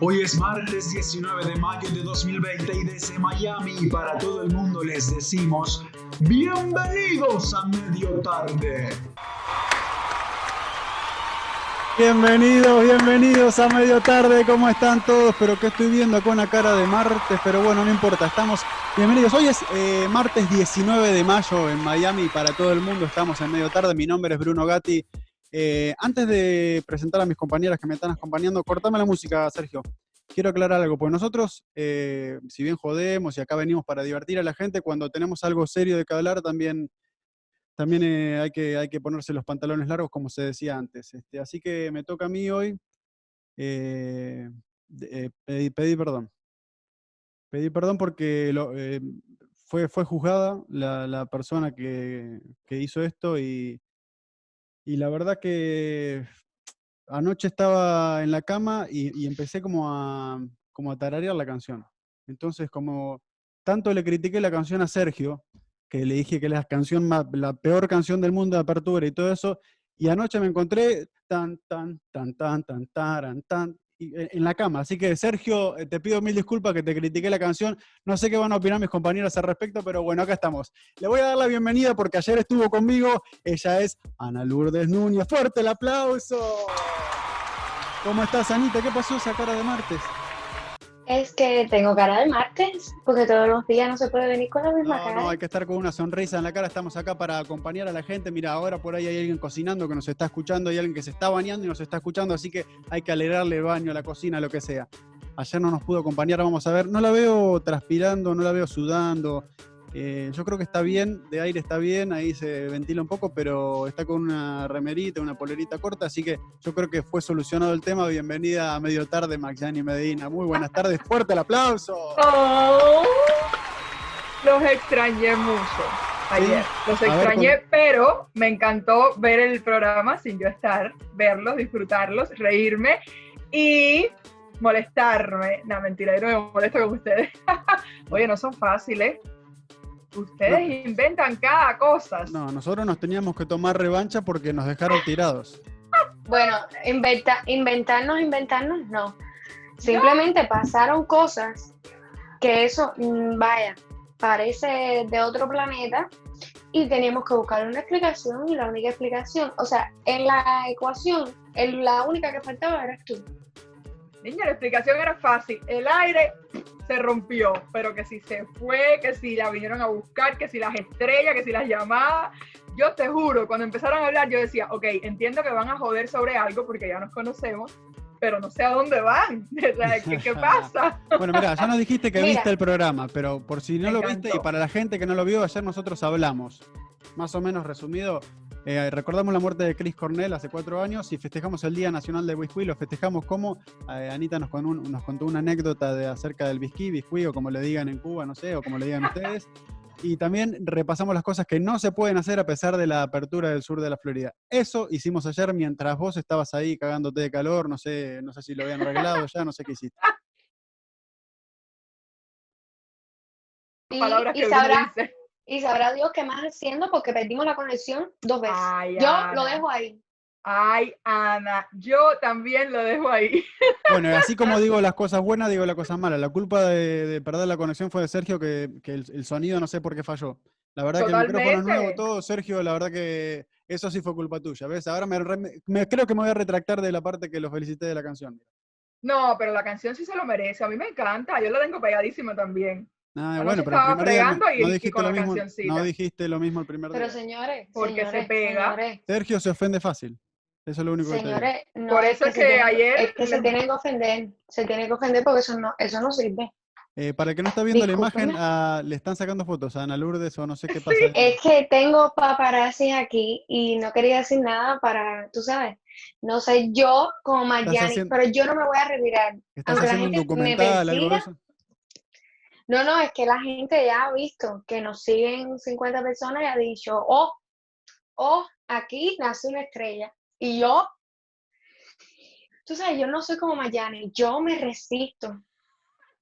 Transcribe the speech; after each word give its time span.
Hoy 0.00 0.22
es 0.22 0.38
martes 0.38 0.90
19 0.90 1.44
de 1.46 1.56
mayo 1.56 1.90
de 1.90 2.02
2020 2.02 2.76
y 2.76 2.84
desde 2.84 3.18
Miami 3.18 3.88
para 3.88 4.16
todo 4.18 4.42
el 4.42 4.54
mundo 4.54 4.82
les 4.84 5.14
decimos 5.14 5.84
bienvenidos 6.20 7.52
a 7.54 7.66
medio 7.66 8.20
tarde. 8.20 8.90
Bienvenidos, 11.98 12.84
bienvenidos 12.84 13.58
a 13.58 13.68
medio 13.68 14.00
tarde, 14.00 14.44
¿cómo 14.44 14.68
están 14.68 15.04
todos? 15.04 15.34
Pero 15.38 15.58
que 15.58 15.66
estoy 15.66 15.90
viendo 15.90 16.22
con 16.22 16.32
una 16.32 16.48
cara 16.48 16.74
de 16.74 16.86
martes, 16.86 17.38
pero 17.44 17.62
bueno, 17.62 17.84
no 17.84 17.90
importa, 17.90 18.26
estamos 18.26 18.60
bienvenidos. 18.96 19.34
Hoy 19.34 19.46
es 19.46 19.58
eh, 19.74 20.06
martes 20.08 20.48
19 20.50 21.12
de 21.12 21.24
mayo 21.24 21.70
en 21.70 21.78
Miami 21.78 22.28
para 22.28 22.52
todo 22.56 22.72
el 22.72 22.80
mundo 22.80 23.06
estamos 23.06 23.40
en 23.40 23.50
medio 23.50 23.70
tarde. 23.70 23.94
Mi 23.94 24.06
nombre 24.06 24.34
es 24.34 24.40
Bruno 24.40 24.64
Gatti 24.66 25.04
eh, 25.56 25.94
antes 25.98 26.26
de 26.26 26.82
presentar 26.84 27.20
a 27.20 27.26
mis 27.26 27.36
compañeras 27.36 27.78
que 27.78 27.86
me 27.86 27.94
están 27.94 28.10
acompañando, 28.10 28.64
cortame 28.64 28.98
la 28.98 29.04
música, 29.04 29.48
Sergio. 29.50 29.82
Quiero 30.26 30.50
aclarar 30.50 30.82
algo, 30.82 30.98
pues 30.98 31.12
nosotros, 31.12 31.62
eh, 31.76 32.40
si 32.48 32.64
bien 32.64 32.74
jodemos 32.74 33.38
y 33.38 33.40
acá 33.40 33.54
venimos 33.54 33.84
para 33.84 34.02
divertir 34.02 34.36
a 34.40 34.42
la 34.42 34.52
gente, 34.52 34.80
cuando 34.80 35.08
tenemos 35.10 35.44
algo 35.44 35.64
serio 35.68 35.96
de 35.96 36.04
que 36.04 36.12
hablar, 36.12 36.42
también, 36.42 36.90
también 37.76 38.02
eh, 38.02 38.40
hay, 38.40 38.50
que, 38.50 38.76
hay 38.76 38.88
que 38.88 39.00
ponerse 39.00 39.32
los 39.32 39.44
pantalones 39.44 39.86
largos, 39.86 40.10
como 40.10 40.28
se 40.28 40.42
decía 40.42 40.76
antes. 40.76 41.14
Este, 41.14 41.38
así 41.38 41.60
que 41.60 41.92
me 41.92 42.02
toca 42.02 42.24
a 42.24 42.28
mí 42.28 42.50
hoy 42.50 42.76
pedir, 43.56 44.50
perdón. 45.96 46.28
Pedí 47.54 47.70
perdón 47.70 47.98
porque 47.98 48.52
fue, 49.66 49.88
fue 49.88 50.02
juzgada 50.02 50.60
la, 50.68 51.24
persona 51.26 51.72
que, 51.72 52.40
que 52.66 52.80
hizo 52.80 53.00
esto 53.00 53.38
y 53.38 53.80
y 54.84 54.96
la 54.96 55.08
verdad 55.08 55.38
que 55.40 56.26
anoche 57.06 57.46
estaba 57.46 58.24
en 58.24 58.32
la 58.32 58.42
cama 58.42 58.88
y, 58.90 59.24
empecé 59.24 59.62
como 59.62 59.88
a, 59.88 60.44
como 60.72 60.90
a 60.90 60.98
tararear 60.98 61.36
la 61.36 61.46
canción. 61.46 61.84
Entonces, 62.26 62.68
como 62.68 63.22
tanto 63.64 63.94
le 63.94 64.02
critiqué 64.02 64.40
la 64.40 64.50
canción 64.50 64.82
a 64.82 64.88
Sergio, 64.88 65.44
que 65.88 66.04
le 66.04 66.14
dije 66.14 66.40
que 66.40 66.48
la 66.48 66.64
canción 66.64 67.06
más, 67.06 67.24
la 67.34 67.52
peor 67.52 67.86
canción 67.86 68.20
del 68.20 68.32
mundo 68.32 68.56
de 68.56 68.62
apertura 68.62 69.06
y 69.06 69.12
todo 69.12 69.32
eso, 69.32 69.60
y 69.96 70.08
anoche 70.08 70.40
me 70.40 70.48
encontré 70.48 71.06
tan, 71.28 71.58
tan, 71.68 72.00
tan, 72.10 72.34
tan, 72.34 72.64
tan, 72.64 72.86
tan, 72.88 73.42
tan, 73.42 73.78
en 73.98 74.44
la 74.44 74.54
cama. 74.54 74.80
Así 74.80 74.98
que, 74.98 75.16
Sergio, 75.16 75.76
eh, 75.78 75.86
te 75.86 76.00
pido 76.00 76.20
mil 76.20 76.34
disculpas 76.34 76.72
que 76.72 76.82
te 76.82 76.94
critiqué 76.94 77.30
la 77.30 77.38
canción. 77.38 77.78
No 78.04 78.16
sé 78.16 78.30
qué 78.30 78.36
van 78.36 78.52
a 78.52 78.56
opinar 78.56 78.80
mis 78.80 78.88
compañeros 78.88 79.36
al 79.36 79.44
respecto, 79.44 79.82
pero 79.82 80.02
bueno, 80.02 80.22
acá 80.22 80.34
estamos. 80.34 80.72
Le 81.00 81.08
voy 81.08 81.20
a 81.20 81.26
dar 81.26 81.36
la 81.36 81.46
bienvenida 81.46 81.94
porque 81.94 82.18
ayer 82.18 82.38
estuvo 82.38 82.68
conmigo. 82.68 83.22
Ella 83.44 83.80
es 83.80 83.98
Ana 84.18 84.44
Lourdes 84.44 84.88
Núñez. 84.88 85.26
¡Fuerte 85.28 85.60
el 85.60 85.68
aplauso! 85.68 86.66
¿Cómo 88.02 88.22
estás, 88.22 88.50
Anita? 88.50 88.82
¿Qué 88.82 88.90
pasó 88.90 89.16
esa 89.16 89.32
cara 89.32 89.54
de 89.54 89.62
martes? 89.62 90.00
Es 91.06 91.34
que 91.34 91.66
tengo 91.68 91.94
cara 91.94 92.20
de 92.20 92.28
martes, 92.28 92.94
porque 93.04 93.26
todos 93.26 93.46
los 93.46 93.66
días 93.66 93.88
no 93.90 93.96
se 93.96 94.08
puede 94.08 94.26
venir 94.26 94.48
con 94.48 94.62
la 94.62 94.72
misma 94.72 94.98
cara. 95.04 95.14
No, 95.14 95.28
hay 95.28 95.36
que 95.36 95.44
estar 95.44 95.66
con 95.66 95.76
una 95.76 95.92
sonrisa 95.92 96.38
en 96.38 96.44
la 96.44 96.52
cara. 96.52 96.66
Estamos 96.66 96.96
acá 96.96 97.16
para 97.16 97.38
acompañar 97.38 97.88
a 97.88 97.92
la 97.92 98.02
gente. 98.02 98.30
Mira, 98.30 98.52
ahora 98.52 98.78
por 98.78 98.94
ahí 98.94 99.06
hay 99.06 99.18
alguien 99.18 99.36
cocinando 99.36 99.86
que 99.86 99.94
nos 99.94 100.08
está 100.08 100.24
escuchando, 100.24 100.70
hay 100.70 100.78
alguien 100.78 100.94
que 100.94 101.02
se 101.02 101.10
está 101.10 101.28
bañando 101.28 101.66
y 101.66 101.68
nos 101.68 101.80
está 101.80 101.98
escuchando, 101.98 102.32
así 102.32 102.50
que 102.50 102.64
hay 102.88 103.02
que 103.02 103.12
alegrarle 103.12 103.56
el 103.56 103.62
baño, 103.64 103.92
la 103.92 104.02
cocina, 104.02 104.40
lo 104.40 104.48
que 104.48 104.62
sea. 104.62 104.88
Ayer 105.36 105.60
no 105.60 105.70
nos 105.70 105.82
pudo 105.82 105.98
acompañar, 105.98 106.38
vamos 106.38 106.66
a 106.66 106.72
ver. 106.72 106.86
No 106.86 107.00
la 107.00 107.10
veo 107.10 107.60
transpirando, 107.60 108.34
no 108.34 108.42
la 108.42 108.52
veo 108.52 108.66
sudando. 108.66 109.44
Eh, 109.96 110.30
yo 110.32 110.44
creo 110.44 110.58
que 110.58 110.64
está 110.64 110.82
bien, 110.82 111.22
de 111.30 111.40
aire 111.40 111.60
está 111.60 111.78
bien, 111.78 112.12
ahí 112.12 112.34
se 112.34 112.66
ventila 112.66 113.00
un 113.00 113.06
poco, 113.06 113.32
pero 113.32 113.86
está 113.86 114.04
con 114.04 114.22
una 114.22 114.66
remerita, 114.66 115.20
una 115.20 115.38
polerita 115.38 115.78
corta, 115.78 116.06
así 116.06 116.24
que 116.24 116.40
yo 116.60 116.74
creo 116.74 116.90
que 116.90 117.04
fue 117.04 117.22
solucionado 117.22 117.72
el 117.72 117.80
tema. 117.80 118.08
Bienvenida 118.08 118.74
a 118.74 118.80
medio 118.80 119.06
tarde, 119.06 119.38
Magyani 119.38 119.84
Medina. 119.84 120.28
Muy 120.28 120.46
buenas 120.46 120.72
tardes, 120.72 121.00
fuerte 121.00 121.32
el 121.32 121.38
aplauso. 121.38 121.94
Oh, 121.96 123.04
los 124.44 124.62
extrañé 124.64 125.36
mucho 125.36 125.84
ayer, 126.30 126.64
los 126.88 127.00
extrañé, 127.00 127.62
pero 127.70 128.28
me 128.34 128.48
encantó 128.48 129.14
ver 129.18 129.38
el 129.38 129.62
programa 129.62 130.18
sin 130.18 130.40
yo 130.40 130.48
estar, 130.48 130.92
verlos, 131.12 131.54
disfrutarlos, 131.54 132.30
reírme 132.36 132.98
y 133.52 134.08
molestarme. 134.58 135.62
No, 135.66 135.80
mentira, 135.80 136.16
yo 136.16 136.22
no 136.22 136.26
me 136.26 136.52
molesto 136.52 136.80
con 136.80 136.94
ustedes. 136.94 137.30
Oye, 138.10 138.26
no 138.26 138.36
son 138.36 138.52
fáciles. 138.52 139.18
Ustedes 140.14 140.86
inventan 140.86 141.36
cada 141.36 141.76
cosa. 141.78 142.24
No, 142.30 142.50
nosotros 142.52 142.86
nos 142.86 142.98
teníamos 142.98 143.34
que 143.34 143.46
tomar 143.46 143.78
revancha 143.78 144.22
porque 144.22 144.52
nos 144.52 144.66
dejaron 144.66 144.98
tirados. 145.04 145.60
Bueno, 146.26 146.56
inventa, 146.86 147.42
inventarnos, 147.46 148.18
inventarnos, 148.18 148.86
no. 148.88 149.14
Simplemente 149.76 150.44
pasaron 150.46 151.04
cosas 151.04 151.74
que 152.40 152.64
eso, 152.64 152.94
mm, 152.96 153.38
vaya, 153.38 153.74
parece 154.18 155.06
de 155.08 155.20
otro 155.22 155.48
planeta 155.48 156.08
y 156.72 156.88
teníamos 156.88 157.24
que 157.24 157.34
buscar 157.34 157.66
una 157.66 157.78
explicación 157.78 158.48
y 158.48 158.56
la 158.56 158.68
única 158.68 158.88
explicación, 158.88 159.52
o 159.58 159.64
sea, 159.64 159.92
en 160.06 160.26
la 160.26 160.64
ecuación, 160.68 161.30
la 161.54 162.02
única 162.02 162.32
que 162.32 162.40
faltaba 162.40 162.84
eras 162.84 163.04
tú. 163.04 163.22
Niña, 164.24 164.46
la 164.46 164.52
explicación 164.52 164.98
era 164.98 165.14
fácil. 165.16 165.60
El 165.66 165.86
aire 165.86 166.32
se 166.86 166.96
rompió, 166.96 167.52
pero 167.74 167.94
que 167.94 168.06
si 168.06 168.20
se 168.20 168.46
fue, 168.58 168.98
que 169.02 169.14
si 169.14 169.36
la 169.36 169.50
vinieron 169.50 169.82
a 169.82 169.86
buscar, 169.86 170.38
que 170.38 170.48
si 170.48 170.58
las 170.58 170.74
estrellas, 170.74 171.34
que 171.34 171.44
si 171.44 171.52
las 171.52 171.68
llamadas. 171.68 172.32
Yo 172.74 172.94
te 172.94 173.06
juro, 173.06 173.46
cuando 173.46 173.64
empezaron 173.64 174.02
a 174.02 174.06
hablar, 174.06 174.30
yo 174.30 174.38
decía, 174.38 174.66
ok, 174.70 174.84
entiendo 175.02 175.42
que 175.42 175.50
van 175.50 175.68
a 175.68 175.76
joder 175.76 176.08
sobre 176.08 176.38
algo 176.38 176.66
porque 176.66 176.88
ya 176.88 176.98
nos 176.98 177.12
conocemos, 177.12 177.78
pero 178.18 178.40
no 178.40 178.50
sé 178.50 178.64
a 178.64 178.70
dónde 178.70 179.02
van. 179.02 179.46
¿Qué, 179.56 180.34
pasa? 180.34 180.98
bueno, 181.18 181.34
mira, 181.34 181.54
ya 181.54 181.66
nos 181.66 181.76
dijiste 181.76 182.10
que 182.10 182.22
viste 182.22 182.48
el 182.48 182.56
programa, 182.56 183.08
pero 183.12 183.40
por 183.40 183.60
si 183.60 183.78
no 183.78 183.90
lo 183.90 184.00
viste 184.00 184.30
y 184.34 184.38
para 184.38 184.58
la 184.58 184.68
gente 184.68 184.98
que 184.98 185.04
no 185.04 185.14
lo 185.14 185.26
vio, 185.26 185.44
ayer 185.44 185.62
nosotros 185.62 186.02
hablamos. 186.02 186.66
Más 187.16 187.34
o 187.34 187.42
menos 187.42 187.66
resumido, 187.66 188.20
eh, 188.66 188.90
recordamos 188.90 189.34
la 189.34 189.40
muerte 189.40 189.64
de 189.64 189.76
Chris 189.76 189.94
Cornell 189.94 190.32
hace 190.32 190.48
cuatro 190.48 190.80
años 190.80 191.12
y 191.12 191.18
festejamos 191.18 191.62
el 191.64 191.74
Día 191.74 191.90
Nacional 191.90 192.26
del 192.26 192.36
Whisky. 192.36 192.64
Lo 192.64 192.74
festejamos 192.74 193.26
como 193.26 193.58
eh, 193.90 194.08
Anita 194.10 194.38
nos, 194.38 194.48
contó 194.48 195.26
una 195.26 195.40
anécdota 195.40 195.94
de, 195.94 196.06
acerca 196.06 196.48
del 196.48 196.58
whisky, 196.58 196.90
whisky 196.90 197.26
o 197.26 197.34
como 197.34 197.50
le 197.50 197.60
digan 197.60 197.88
en 197.88 197.98
Cuba, 197.98 198.24
no 198.24 198.34
sé, 198.34 198.56
o 198.56 198.62
como 198.62 198.78
le 198.78 198.86
digan 198.86 199.04
ustedes. 199.04 199.48
Y 200.02 200.16
también 200.16 200.56
repasamos 200.64 201.14
las 201.14 201.22
cosas 201.22 201.46
que 201.46 201.60
no 201.60 201.78
se 201.78 201.92
pueden 201.92 202.16
hacer 202.16 202.38
a 202.38 202.46
pesar 202.46 202.76
de 202.76 202.86
la 202.86 203.02
apertura 203.02 203.50
del 203.50 203.62
sur 203.62 203.80
de 203.80 203.90
la 203.90 203.96
Florida. 203.96 204.32
Eso 204.50 204.88
hicimos 204.90 205.26
ayer 205.26 205.52
mientras 205.52 205.96
vos 205.98 206.16
estabas 206.16 206.54
ahí 206.54 206.76
cagándote 206.78 207.20
de 207.20 207.30
calor, 207.30 207.68
no 207.68 207.76
sé, 207.78 208.20
no 208.22 208.32
sé 208.32 208.42
si 208.42 208.54
lo 208.54 208.64
habían 208.64 208.80
arreglado 208.80 209.26
ya, 209.32 209.44
no 209.44 209.52
sé 209.52 209.62
qué 209.62 209.72
hiciste. 209.72 209.98
Palabras 213.88 214.34
que 214.34 214.40
y 214.40 214.50
y 215.46 215.60
sabrá 215.60 215.92
Dios 215.92 216.10
qué 216.14 216.24
más 216.24 216.42
haciendo 216.42 216.90
porque 216.90 217.12
perdimos 217.12 217.44
la 217.44 217.54
conexión 217.54 218.10
dos 218.22 218.40
veces. 218.40 218.56
yo 219.00 219.34
lo 219.34 219.44
dejo 219.44 219.68
ahí. 219.68 220.00
Ay, 220.46 220.94
Ana, 221.04 221.66
yo 221.72 221.96
también 222.20 222.70
lo 222.70 222.82
dejo 222.84 223.08
ahí. 223.08 223.42
Bueno, 223.90 224.14
así 224.16 224.36
como 224.36 224.60
digo 224.60 224.80
las 224.80 224.94
cosas 224.94 225.20
buenas, 225.20 225.50
digo 225.50 225.64
las 225.64 225.74
cosas 225.76 225.98
malas. 225.98 226.20
La 226.20 226.28
culpa 226.28 226.68
de, 226.68 227.20
perder 227.22 227.46
la 227.48 227.56
conexión 227.56 227.90
fue 227.90 228.02
de 228.02 228.08
Sergio, 228.08 228.38
que, 228.38 228.70
el, 228.84 229.24
sonido 229.24 229.60
no 229.60 229.66
sé 229.66 229.80
por 229.80 229.94
qué 229.94 230.02
falló. 230.02 230.38
La 230.74 230.84
verdad 230.84 231.06
que 231.06 231.12
el 231.12 231.18
micrófono 231.18 231.62
nuevo, 231.62 231.94
todo, 231.94 232.22
Sergio, 232.22 232.62
la 232.62 232.72
verdad 232.72 232.90
que 232.90 233.46
eso 233.68 233.90
sí 233.90 234.00
fue 234.00 234.14
culpa 234.14 234.40
tuya, 234.40 234.66
¿ves? 234.66 234.86
Ahora 234.86 235.06
me, 235.06 235.88
creo 235.88 236.06
que 236.06 236.14
me 236.14 236.22
voy 236.22 236.30
a 236.30 236.34
retractar 236.34 236.80
de 236.80 236.92
la 236.92 237.00
parte 237.00 237.30
que 237.30 237.40
lo 237.40 237.50
felicité 237.50 237.86
de 237.86 237.94
la 237.94 238.02
canción. 238.02 238.40
No, 239.02 239.36
pero 239.38 239.52
la 239.52 239.62
canción 239.62 239.94
sí 239.94 240.04
se 240.04 240.16
lo 240.16 240.24
merece, 240.24 240.64
a 240.64 240.68
mí 240.68 240.76
me 240.76 240.88
encanta, 240.88 241.40
yo 241.40 241.50
la 241.50 241.60
tengo 241.60 241.80
pegadísima 241.80 242.34
también. 242.34 242.90
Ah, 243.16 243.40
bueno, 243.44 243.62
pero 243.64 243.78
el 243.78 243.96
primer 243.96 244.08
día 244.08 244.32
no, 244.32 244.68
dijiste 244.70 245.02
lo 245.02 245.12
mismo, 245.12 245.34
no 245.66 245.84
dijiste 245.84 246.28
lo 246.28 246.40
mismo 246.40 246.60
el 246.60 246.66
primer 246.66 246.90
día. 246.90 247.00
Pero 247.00 247.12
señores, 247.12 247.68
porque 247.72 248.06
se 248.06 248.22
pega. 248.24 248.76
Sergio 249.06 249.40
se 249.40 249.50
ofende 249.50 249.80
fácil. 249.80 250.18
Eso 250.66 250.80
es 250.80 250.84
lo 250.86 250.94
único 250.94 251.10
señores, 251.10 251.60
que 251.74 251.80
te 251.80 251.86
Por 251.86 252.04
eso 252.04 252.24
es 252.24 252.34
que, 252.34 252.60
ayer 252.60 252.94
es 252.98 253.14
que 253.14 253.26
se 253.26 253.42
tienen 253.42 253.66
que 253.66 253.70
ofender, 253.70 254.30
se 254.48 254.64
tienen 254.64 254.86
que 254.86 254.94
ofender 254.94 255.22
porque 255.22 255.40
eso 255.40 255.60
no, 255.60 255.74
eso 255.78 256.00
no 256.00 256.10
sirve. 256.10 256.50
Eh, 256.96 257.12
para 257.12 257.30
el 257.30 257.36
que 257.36 257.42
no 257.42 257.48
está 257.48 257.64
viendo 257.64 257.86
la 257.86 257.92
imagen, 257.92 258.32
ah, 258.36 258.80
le 258.84 258.96
están 258.96 259.14
sacando 259.14 259.44
fotos 259.44 259.76
a 259.76 259.82
Ana 259.82 259.96
Lourdes 259.96 260.38
o 260.38 260.46
no 260.46 260.56
sé 260.56 260.68
qué 260.68 260.80
pasa. 260.80 260.96
Es 261.14 261.40
que 261.42 261.66
tengo 261.68 262.12
paparazzi 262.16 262.92
aquí 262.92 263.44
y 263.46 263.76
no 263.76 263.92
quería 263.92 264.18
decir 264.18 264.40
nada 264.40 264.78
para, 264.80 265.28
tú 265.32 265.42
sabes, 265.42 265.76
no 266.22 266.40
sé, 266.40 266.70
yo 266.72 267.10
como 267.22 267.44
Mayani, 267.44 268.04
pero 268.08 268.24
yo 268.24 268.46
no 268.46 268.54
me 268.54 268.64
voy 268.64 268.78
a 268.78 268.88
retirar. 268.88 269.36
¿Estás 269.54 269.78
haciendo 269.78 270.06
un 270.06 270.12
documental, 270.12 270.88
algo 270.88 271.08
de 271.10 271.16
eso? 271.16 271.36
No, 272.66 272.82
no, 272.82 272.98
es 273.00 273.12
que 273.12 273.26
la 273.26 273.38
gente 273.40 273.84
ya 273.84 274.04
ha 274.06 274.12
visto 274.12 274.64
que 274.66 274.80
nos 274.80 275.02
siguen 275.02 275.58
50 275.58 276.02
personas 276.02 276.42
y 276.42 276.46
ha 276.46 276.56
dicho, 276.56 276.96
oh, 277.06 277.32
oh, 278.16 278.46
aquí 278.68 279.16
nace 279.20 279.48
una 279.48 279.62
estrella. 279.62 280.12
Y 280.38 280.60
yo, 280.60 280.88
tú 282.64 282.74
sabes, 282.74 282.98
yo 282.98 283.06
no 283.06 283.20
soy 283.22 283.36
como 283.36 283.54
Mayani, 283.56 284.10
yo 284.14 284.40
me 284.40 284.58
resisto 284.58 285.42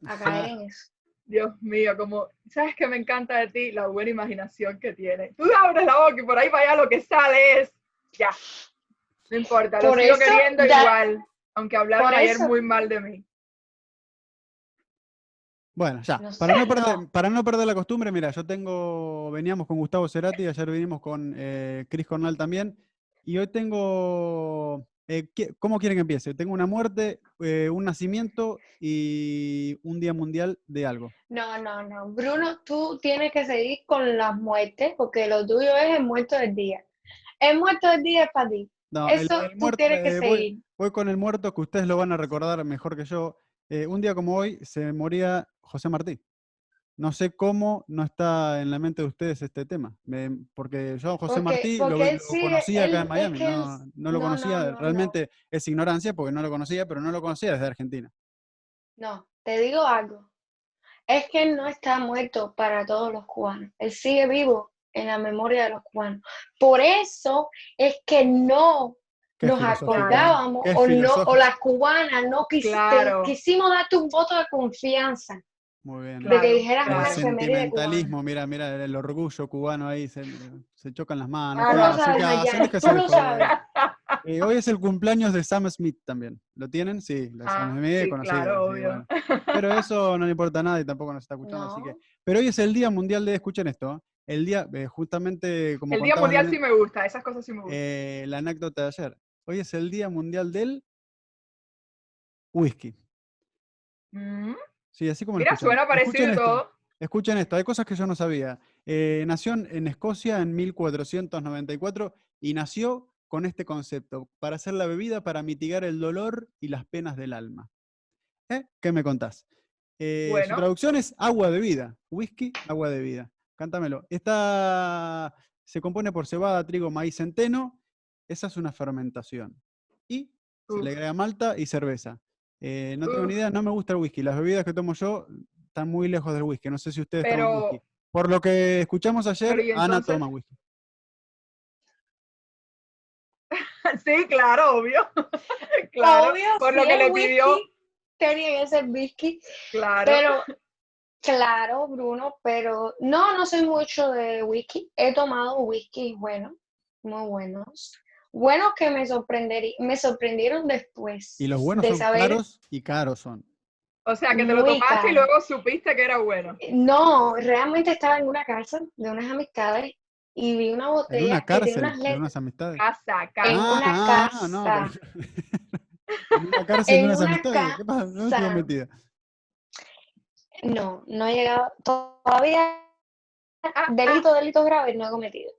a 0.07 0.19
caer 0.19 0.47
en 0.47 0.61
eso. 0.63 0.91
Dios 1.25 1.53
mío, 1.63 1.97
como, 1.97 2.27
¿sabes 2.51 2.75
qué 2.77 2.87
me 2.89 2.97
encanta 2.97 3.37
de 3.39 3.47
ti? 3.49 3.71
La 3.73 3.87
buena 3.87 4.11
imaginación 4.11 4.81
que 4.81 4.93
tienes. 4.93 5.35
Tú 5.37 5.45
abres 5.57 5.87
la 5.87 5.97
boca 5.97 6.21
y 6.21 6.27
por 6.27 6.37
ahí 6.39 6.49
vaya 6.49 6.75
lo 6.75 6.89
que 6.89 7.01
sale 7.01 7.61
es, 7.61 7.73
ya, 8.19 8.31
no 9.31 9.37
importa, 9.37 9.81
lo 9.81 9.91
Por 9.91 10.01
sigo 10.01 10.17
eso, 10.17 10.25
queriendo 10.25 10.67
ya- 10.67 10.81
igual, 10.81 11.25
aunque 11.55 11.77
hablaron 11.77 12.13
ayer 12.13 12.35
eso- 12.37 12.49
muy 12.49 12.61
mal 12.61 12.89
de 12.89 13.01
mí. 13.01 13.25
Bueno, 15.75 16.03
ya. 16.03 16.19
No 16.19 16.31
para, 16.39 16.55
sé, 16.55 16.61
no 16.61 16.69
perder, 16.69 16.99
no. 16.99 17.09
para 17.11 17.31
no 17.31 17.45
perder 17.45 17.67
la 17.67 17.75
costumbre, 17.75 18.13
mira, 18.13 18.31
yo 18.31 18.45
tengo, 18.45 19.31
veníamos 19.31 19.67
con 19.67 19.79
Gustavo 19.79 20.09
Cerati, 20.09 20.47
ayer 20.47 20.71
vinimos 20.71 21.01
con 21.01 21.35
eh, 21.37 21.87
Chris 21.89 22.07
Cornell 22.07 22.37
también, 22.37 22.77
y 23.25 23.39
hoy 23.39 23.47
tengo, 23.47 24.87
eh, 25.09 25.29
¿qué- 25.35 25.55
¿cómo 25.59 25.79
quieren 25.79 25.97
que 25.97 26.01
empiece? 26.03 26.35
Tengo 26.35 26.53
una 26.53 26.67
muerte, 26.67 27.21
eh, 27.41 27.71
un 27.71 27.85
nacimiento 27.85 28.59
y 28.81 29.79
un 29.83 29.99
día 30.01 30.13
mundial 30.13 30.59
de 30.67 30.85
algo. 30.87 31.11
No, 31.31 31.57
no, 31.63 31.83
no. 31.89 32.09
Bruno, 32.11 32.59
tú 32.65 32.99
tienes 33.01 33.33
que 33.33 33.47
seguir 33.47 33.79
con 33.87 34.17
las 34.19 34.37
muertes, 34.37 34.93
porque 34.99 35.27
lo 35.29 35.47
tuyo 35.47 35.75
es 35.77 35.97
el 35.99 36.05
muerto 36.05 36.37
del 36.37 36.55
día. 36.55 36.85
El 37.41 37.59
muerto 37.59 37.89
del 37.89 38.03
día 38.03 38.25
es 38.25 38.31
para 38.35 38.51
ti. 38.51 38.71
No, 38.91 39.09
el- 39.09 39.21
Eso 39.21 39.43
el 39.43 39.53
tú 39.53 39.57
muerto, 39.59 39.77
tienes 39.79 40.03
que 40.03 40.21
voy- 40.21 40.37
seguir. 40.39 40.59
Voy 40.77 40.91
con 40.91 41.09
el 41.09 41.17
muerto 41.17 41.55
que 41.55 41.61
ustedes 41.63 41.87
lo 41.87 41.97
van 41.97 42.13
a 42.13 42.17
recordar 42.19 42.63
mejor 42.65 42.97
que 42.97 43.05
yo. 43.05 43.39
Eh, 43.71 43.87
un 43.87 44.01
día 44.03 44.15
como 44.15 44.37
hoy 44.37 44.59
se 44.63 44.93
moría 44.93 45.49
José 45.63 45.89
Martí. 45.89 46.21
No 46.97 47.11
sé 47.11 47.35
cómo 47.35 47.85
no 47.89 48.03
está 48.05 48.61
en 48.61 48.71
la 48.71 48.79
mente 48.79 49.01
de 49.03 49.09
ustedes 49.09 49.41
este 49.41 49.65
tema. 49.65 49.97
Me- 50.05 50.31
porque 50.55 50.99
yo 50.99 51.17
José 51.17 51.41
Porque- 51.41 51.43
Martí 51.43 51.79
lo, 51.79 51.97
él 52.05 52.21
conocía 52.43 52.85
acá 52.85 52.97
en 52.97 53.03
es 53.03 53.09
Miami. 53.09 53.39
que 53.39 53.45
no, 53.51 53.79
no 53.95 54.13
lo 54.13 54.19
no, 54.19 54.21
conocía. 54.21 54.59
no, 54.59 54.71
no, 54.73 54.79
Realmente 54.79 55.31
es 55.51 55.67
ignorancia 55.69 56.13
porque 56.13 56.33
no 56.33 56.43
lo 56.43 56.51
conocía, 56.51 56.87
pero 56.87 57.01
no 57.01 57.11
lo 57.11 57.23
conocía 57.23 57.53
desde 57.53 57.67
Argentina. 57.67 58.13
No, 58.99 59.27
te 59.43 59.59
digo 59.59 59.83
algo. 59.83 60.31
Es 61.07 61.29
que 61.31 61.43
él 61.43 61.57
no 61.57 61.67
está 61.67 61.99
muerto 61.99 62.55
para 62.55 62.85
todos 62.85 63.11
los 63.13 63.25
cubanos. 63.27 63.71
Él 63.79 63.91
sigue 63.91 64.29
vivo 64.29 64.71
en 64.93 65.07
la 65.07 65.17
memoria 65.19 65.65
de 65.65 65.71
los 65.71 65.83
cubanos. 65.83 66.21
Por 66.61 66.81
eso 66.81 67.49
es 67.79 67.97
que 68.05 68.25
no 68.27 68.97
Qué 69.39 69.47
nos 69.47 69.61
¿eh? 69.61 69.65
acordábamos 69.65 70.63
o, 70.77 70.87
no, 70.87 71.15
o 71.15 71.37
las 71.37 71.57
cubanas 71.57 72.25
no 72.29 72.47
quis- 72.49 72.63
te- 72.65 72.69
Claro. 72.69 73.23
quisimos 73.25 73.71
darte 73.71 73.97
un 73.97 74.09
voto 74.09 74.39
de 74.39 74.45
confianza 74.51 75.41
Muy 75.85 76.07
bien. 76.07 76.23
de 76.23 76.41
que 76.41 76.55
dijeras 76.55 77.17
El 77.19 77.25
sentimentalismo, 77.25 78.23
mira, 78.23 78.47
mira, 78.47 78.85
el 78.85 78.95
orgullo 78.95 79.49
cubano 79.49 79.89
ahí, 79.89 80.07
se, 80.07 80.23
se 80.75 80.93
chocan 80.93 81.19
las 81.19 81.29
manos. 81.29 81.65
Ah. 81.69 83.69
Eh, 84.25 84.41
hoy 84.41 84.57
es 84.57 84.69
el 84.69 84.79
cumpleaños 84.79 85.33
de 85.33 85.43
Sam 85.43 85.69
Smith 85.69 85.99
también. 86.05 86.41
¿Lo 86.55 86.69
tienen? 86.69 87.01
Sí, 87.01 87.31
la 87.35 87.45
Ah, 87.47 87.59
Sam 87.59 87.79
Smith, 87.79 88.03
sí, 88.03 88.09
conocido, 88.11 88.35
claro, 88.37 88.67
bueno. 88.69 89.07
Pero 89.47 89.73
eso 89.75 90.17
no 90.17 90.27
le 90.27 90.31
importa 90.31 90.61
a 90.61 90.63
nadie, 90.63 90.85
tampoco 90.85 91.13
nos 91.13 91.25
está 91.25 91.35
escuchando, 91.35 91.73
así 91.73 91.83
que. 91.83 91.97
Pero 92.23 92.39
hoy 92.39 92.47
es 92.47 92.59
el 92.61 92.73
Día 92.73 92.89
Mundial 92.91 93.25
de, 93.25 93.35
escuchen 93.35 93.67
esto, 93.67 93.95
¿eh? 93.95 93.99
el 94.35 94.47
día, 94.47 94.69
eh, 94.73 94.87
justamente 94.87 95.77
como 95.81 95.95
El 95.95 96.03
Día 96.03 96.15
Mundial 96.17 96.49
sí 96.49 96.59
me 96.59 96.73
gusta, 96.73 97.05
esas 97.05 97.25
cosas 97.25 97.45
sí 97.45 97.53
me 97.53 97.63
gustan. 97.63 98.31
la 98.31 98.39
anécdota 98.39 98.83
de 98.83 98.89
ayer. 98.89 99.19
Hoy 99.45 99.59
es 99.59 99.75
el 99.75 99.91
Día 99.91 100.09
Mundial 100.09 100.53
del 100.53 100.85
Whisky. 102.53 102.95
Mm, 104.13 104.53
Sí, 104.93 105.09
así 105.09 105.25
como 105.25 105.39
Mira, 105.39 105.55
escuchan. 105.55 105.69
suena 105.69 105.83
Escuchen 105.83 106.05
parecido 106.07 106.29
y 106.29 106.31
esto. 106.31 106.45
todo. 106.45 106.73
Escuchen 107.01 107.39
esto, 107.39 107.57
hay 107.57 107.65
cosas 107.65 107.85
que 107.85 107.97
yo 107.97 108.07
no 108.07 108.15
sabía. 108.15 108.61
Eh, 108.87 109.25
nació 109.27 109.55
en, 109.55 109.89
Escocia 109.89 110.41
en 110.41 110.55
1494 110.55 112.15
y 112.41 112.55
nació 112.55 113.09
con 113.27 113.45
este 113.47 113.65
concepto, 113.65 114.29
para 114.39 114.57
hacer 114.57 114.75
la 114.75 114.87
bebida 114.87 115.25
para 115.25 115.43
mitigar 115.43 115.85
el 115.85 115.99
dolor 115.99 116.51
y 116.61 116.69
las 116.69 116.85
penas 116.85 117.17
del 117.17 117.33
alma. 117.33 117.71
¿Eh? 118.51 118.65
¿Qué 118.81 118.93
me 118.93 119.03
contás? 119.03 119.47
Eh, 119.99 120.31
Su 120.49 120.55
traducción 120.55 120.97
es 120.97 121.15
agua 121.17 121.51
de 121.51 121.59
vida, 121.59 121.97
whisky, 122.11 122.53
agua 122.69 122.91
de 122.91 123.01
vida. 123.01 123.33
Cántamelo. 123.57 124.07
Esta 124.11 125.35
se 125.65 125.81
compone 125.81 126.13
por 126.13 126.27
cebada, 126.27 126.65
trigo, 126.67 126.91
maíz, 126.91 127.17
centeno. 127.17 127.81
Esa 128.29 128.49
es 128.49 128.57
una 128.57 128.73
fermentación. 128.73 129.61
Y 130.09 130.31
se 130.69 130.83
le 130.83 130.91
agrega 130.91 131.13
malta 131.15 131.59
y 131.59 131.67
cerveza. 131.67 132.21
Eh, 132.65 132.95
no 132.97 133.07
tengo 133.09 133.23
ni 133.27 133.33
Uf. 133.33 133.39
idea, 133.39 133.51
no 133.51 133.61
me 133.61 133.73
gusta 133.73 133.93
el 133.93 133.99
whisky. 133.99 134.23
Las 134.23 134.37
bebidas 134.37 134.65
que 134.65 134.73
tomo 134.73 134.95
yo 134.95 135.27
están 135.67 135.89
muy 135.89 136.07
lejos 136.07 136.33
del 136.33 136.45
whisky. 136.45 136.71
No 136.71 136.79
sé 136.79 136.93
si 136.93 137.01
ustedes 137.01 137.25
toman 137.25 137.39
Pero, 137.39 137.71
whisky. 137.71 137.87
Por 138.13 138.31
lo 138.31 138.41
que 138.41 138.81
escuchamos 138.83 139.27
ayer, 139.27 139.57
Pero, 139.57 139.63
¿y 139.63 139.71
Ana 139.73 140.01
toma 140.01 140.29
whisky. 140.29 140.55
sí, 144.05 144.27
claro, 144.29 144.77
obvio. 144.77 145.09
claro, 145.93 146.31
Obvio, 146.33 146.45
por 146.59 146.75
lo 146.75 146.85
que 146.85 146.97
le 146.97 147.11
pidió, 147.13 147.59
tenía 148.17 148.61
que 148.61 148.67
ser 148.69 148.85
whisky. 148.89 149.41
claro. 149.73 150.05
Pero, 150.07 150.45
claro, 151.21 151.89
Bruno, 151.89 152.37
pero 152.43 152.95
no, 153.01 153.37
no 153.37 153.45
soy 153.45 153.67
mucho 153.67 154.11
de 154.13 154.45
whisky. 154.45 154.91
He 154.97 155.13
tomado 155.15 155.59
whisky 155.61 156.15
bueno, 156.17 156.55
muy 157.03 157.27
buenos. 157.29 157.99
Buenos 158.33 158.73
que 158.75 158.91
me, 158.91 159.05
sorprenderi- 159.07 159.75
me 159.79 159.97
sorprendieron 159.97 160.67
después 160.67 161.39
Y 161.41 161.47
los 161.49 161.61
buenos 161.61 161.83
de 161.83 161.91
son 161.91 161.99
saber. 161.99 162.21
caros 162.31 162.61
y 162.71 162.83
caros 162.83 163.21
son. 163.21 163.45
o 164.05 164.17
sea, 164.17 164.31
que 164.35 164.45
te 164.45 164.55
lo 164.55 164.65
tomaste 164.65 165.11
y 165.11 165.13
luego 165.13 165.41
supiste 165.41 165.95
que 165.95 166.03
era 166.05 166.19
bueno. 166.19 166.57
No, 166.71 167.35
realmente 167.37 167.91
estaba 167.93 168.19
en 168.19 168.29
una 168.29 168.45
casa 168.45 168.81
de 168.97 169.11
unas 169.11 169.31
amistades 169.31 169.93
y 170.35 170.57
vi 170.57 170.73
una 170.73 170.87
En 170.87 170.93
botella 170.93 171.27
una 171.27 171.41
que 171.41 171.47
tiene 171.47 171.61
cárcel, 171.61 171.79
unas 171.79 171.93
de 171.97 172.03
letras. 172.03 172.19
unas 172.19 172.37
amistades. 172.37 172.79
Casa, 172.81 173.23
En 173.23 173.29
casa. 173.33 173.53
una 173.53 173.83
ah, 173.85 174.49
no, 174.49 174.65
casa. 174.65 175.01
pero- 175.13 175.25
en 176.41 176.47
una 176.47 176.67
cárcel 176.67 176.95
de 176.95 176.99
En 177.01 177.05
unas 177.05 177.19
una 177.21 177.29
amistades. 177.31 177.77
¿Qué 177.77 177.85
pasa? 177.85 178.05
¿Dónde 178.07 178.31
casa. 178.37 178.55
metida? 178.55 178.89
No, 180.63 181.03
no 181.07 181.27
he 181.27 181.35
llegado. 181.35 181.73
Todavía 181.85 182.79
Ah, 183.75 183.87
delito, 183.91 184.33
delitos 184.35 184.65
graves 184.65 184.97
no 184.97 185.07
he 185.07 185.11
cometido. 185.11 185.53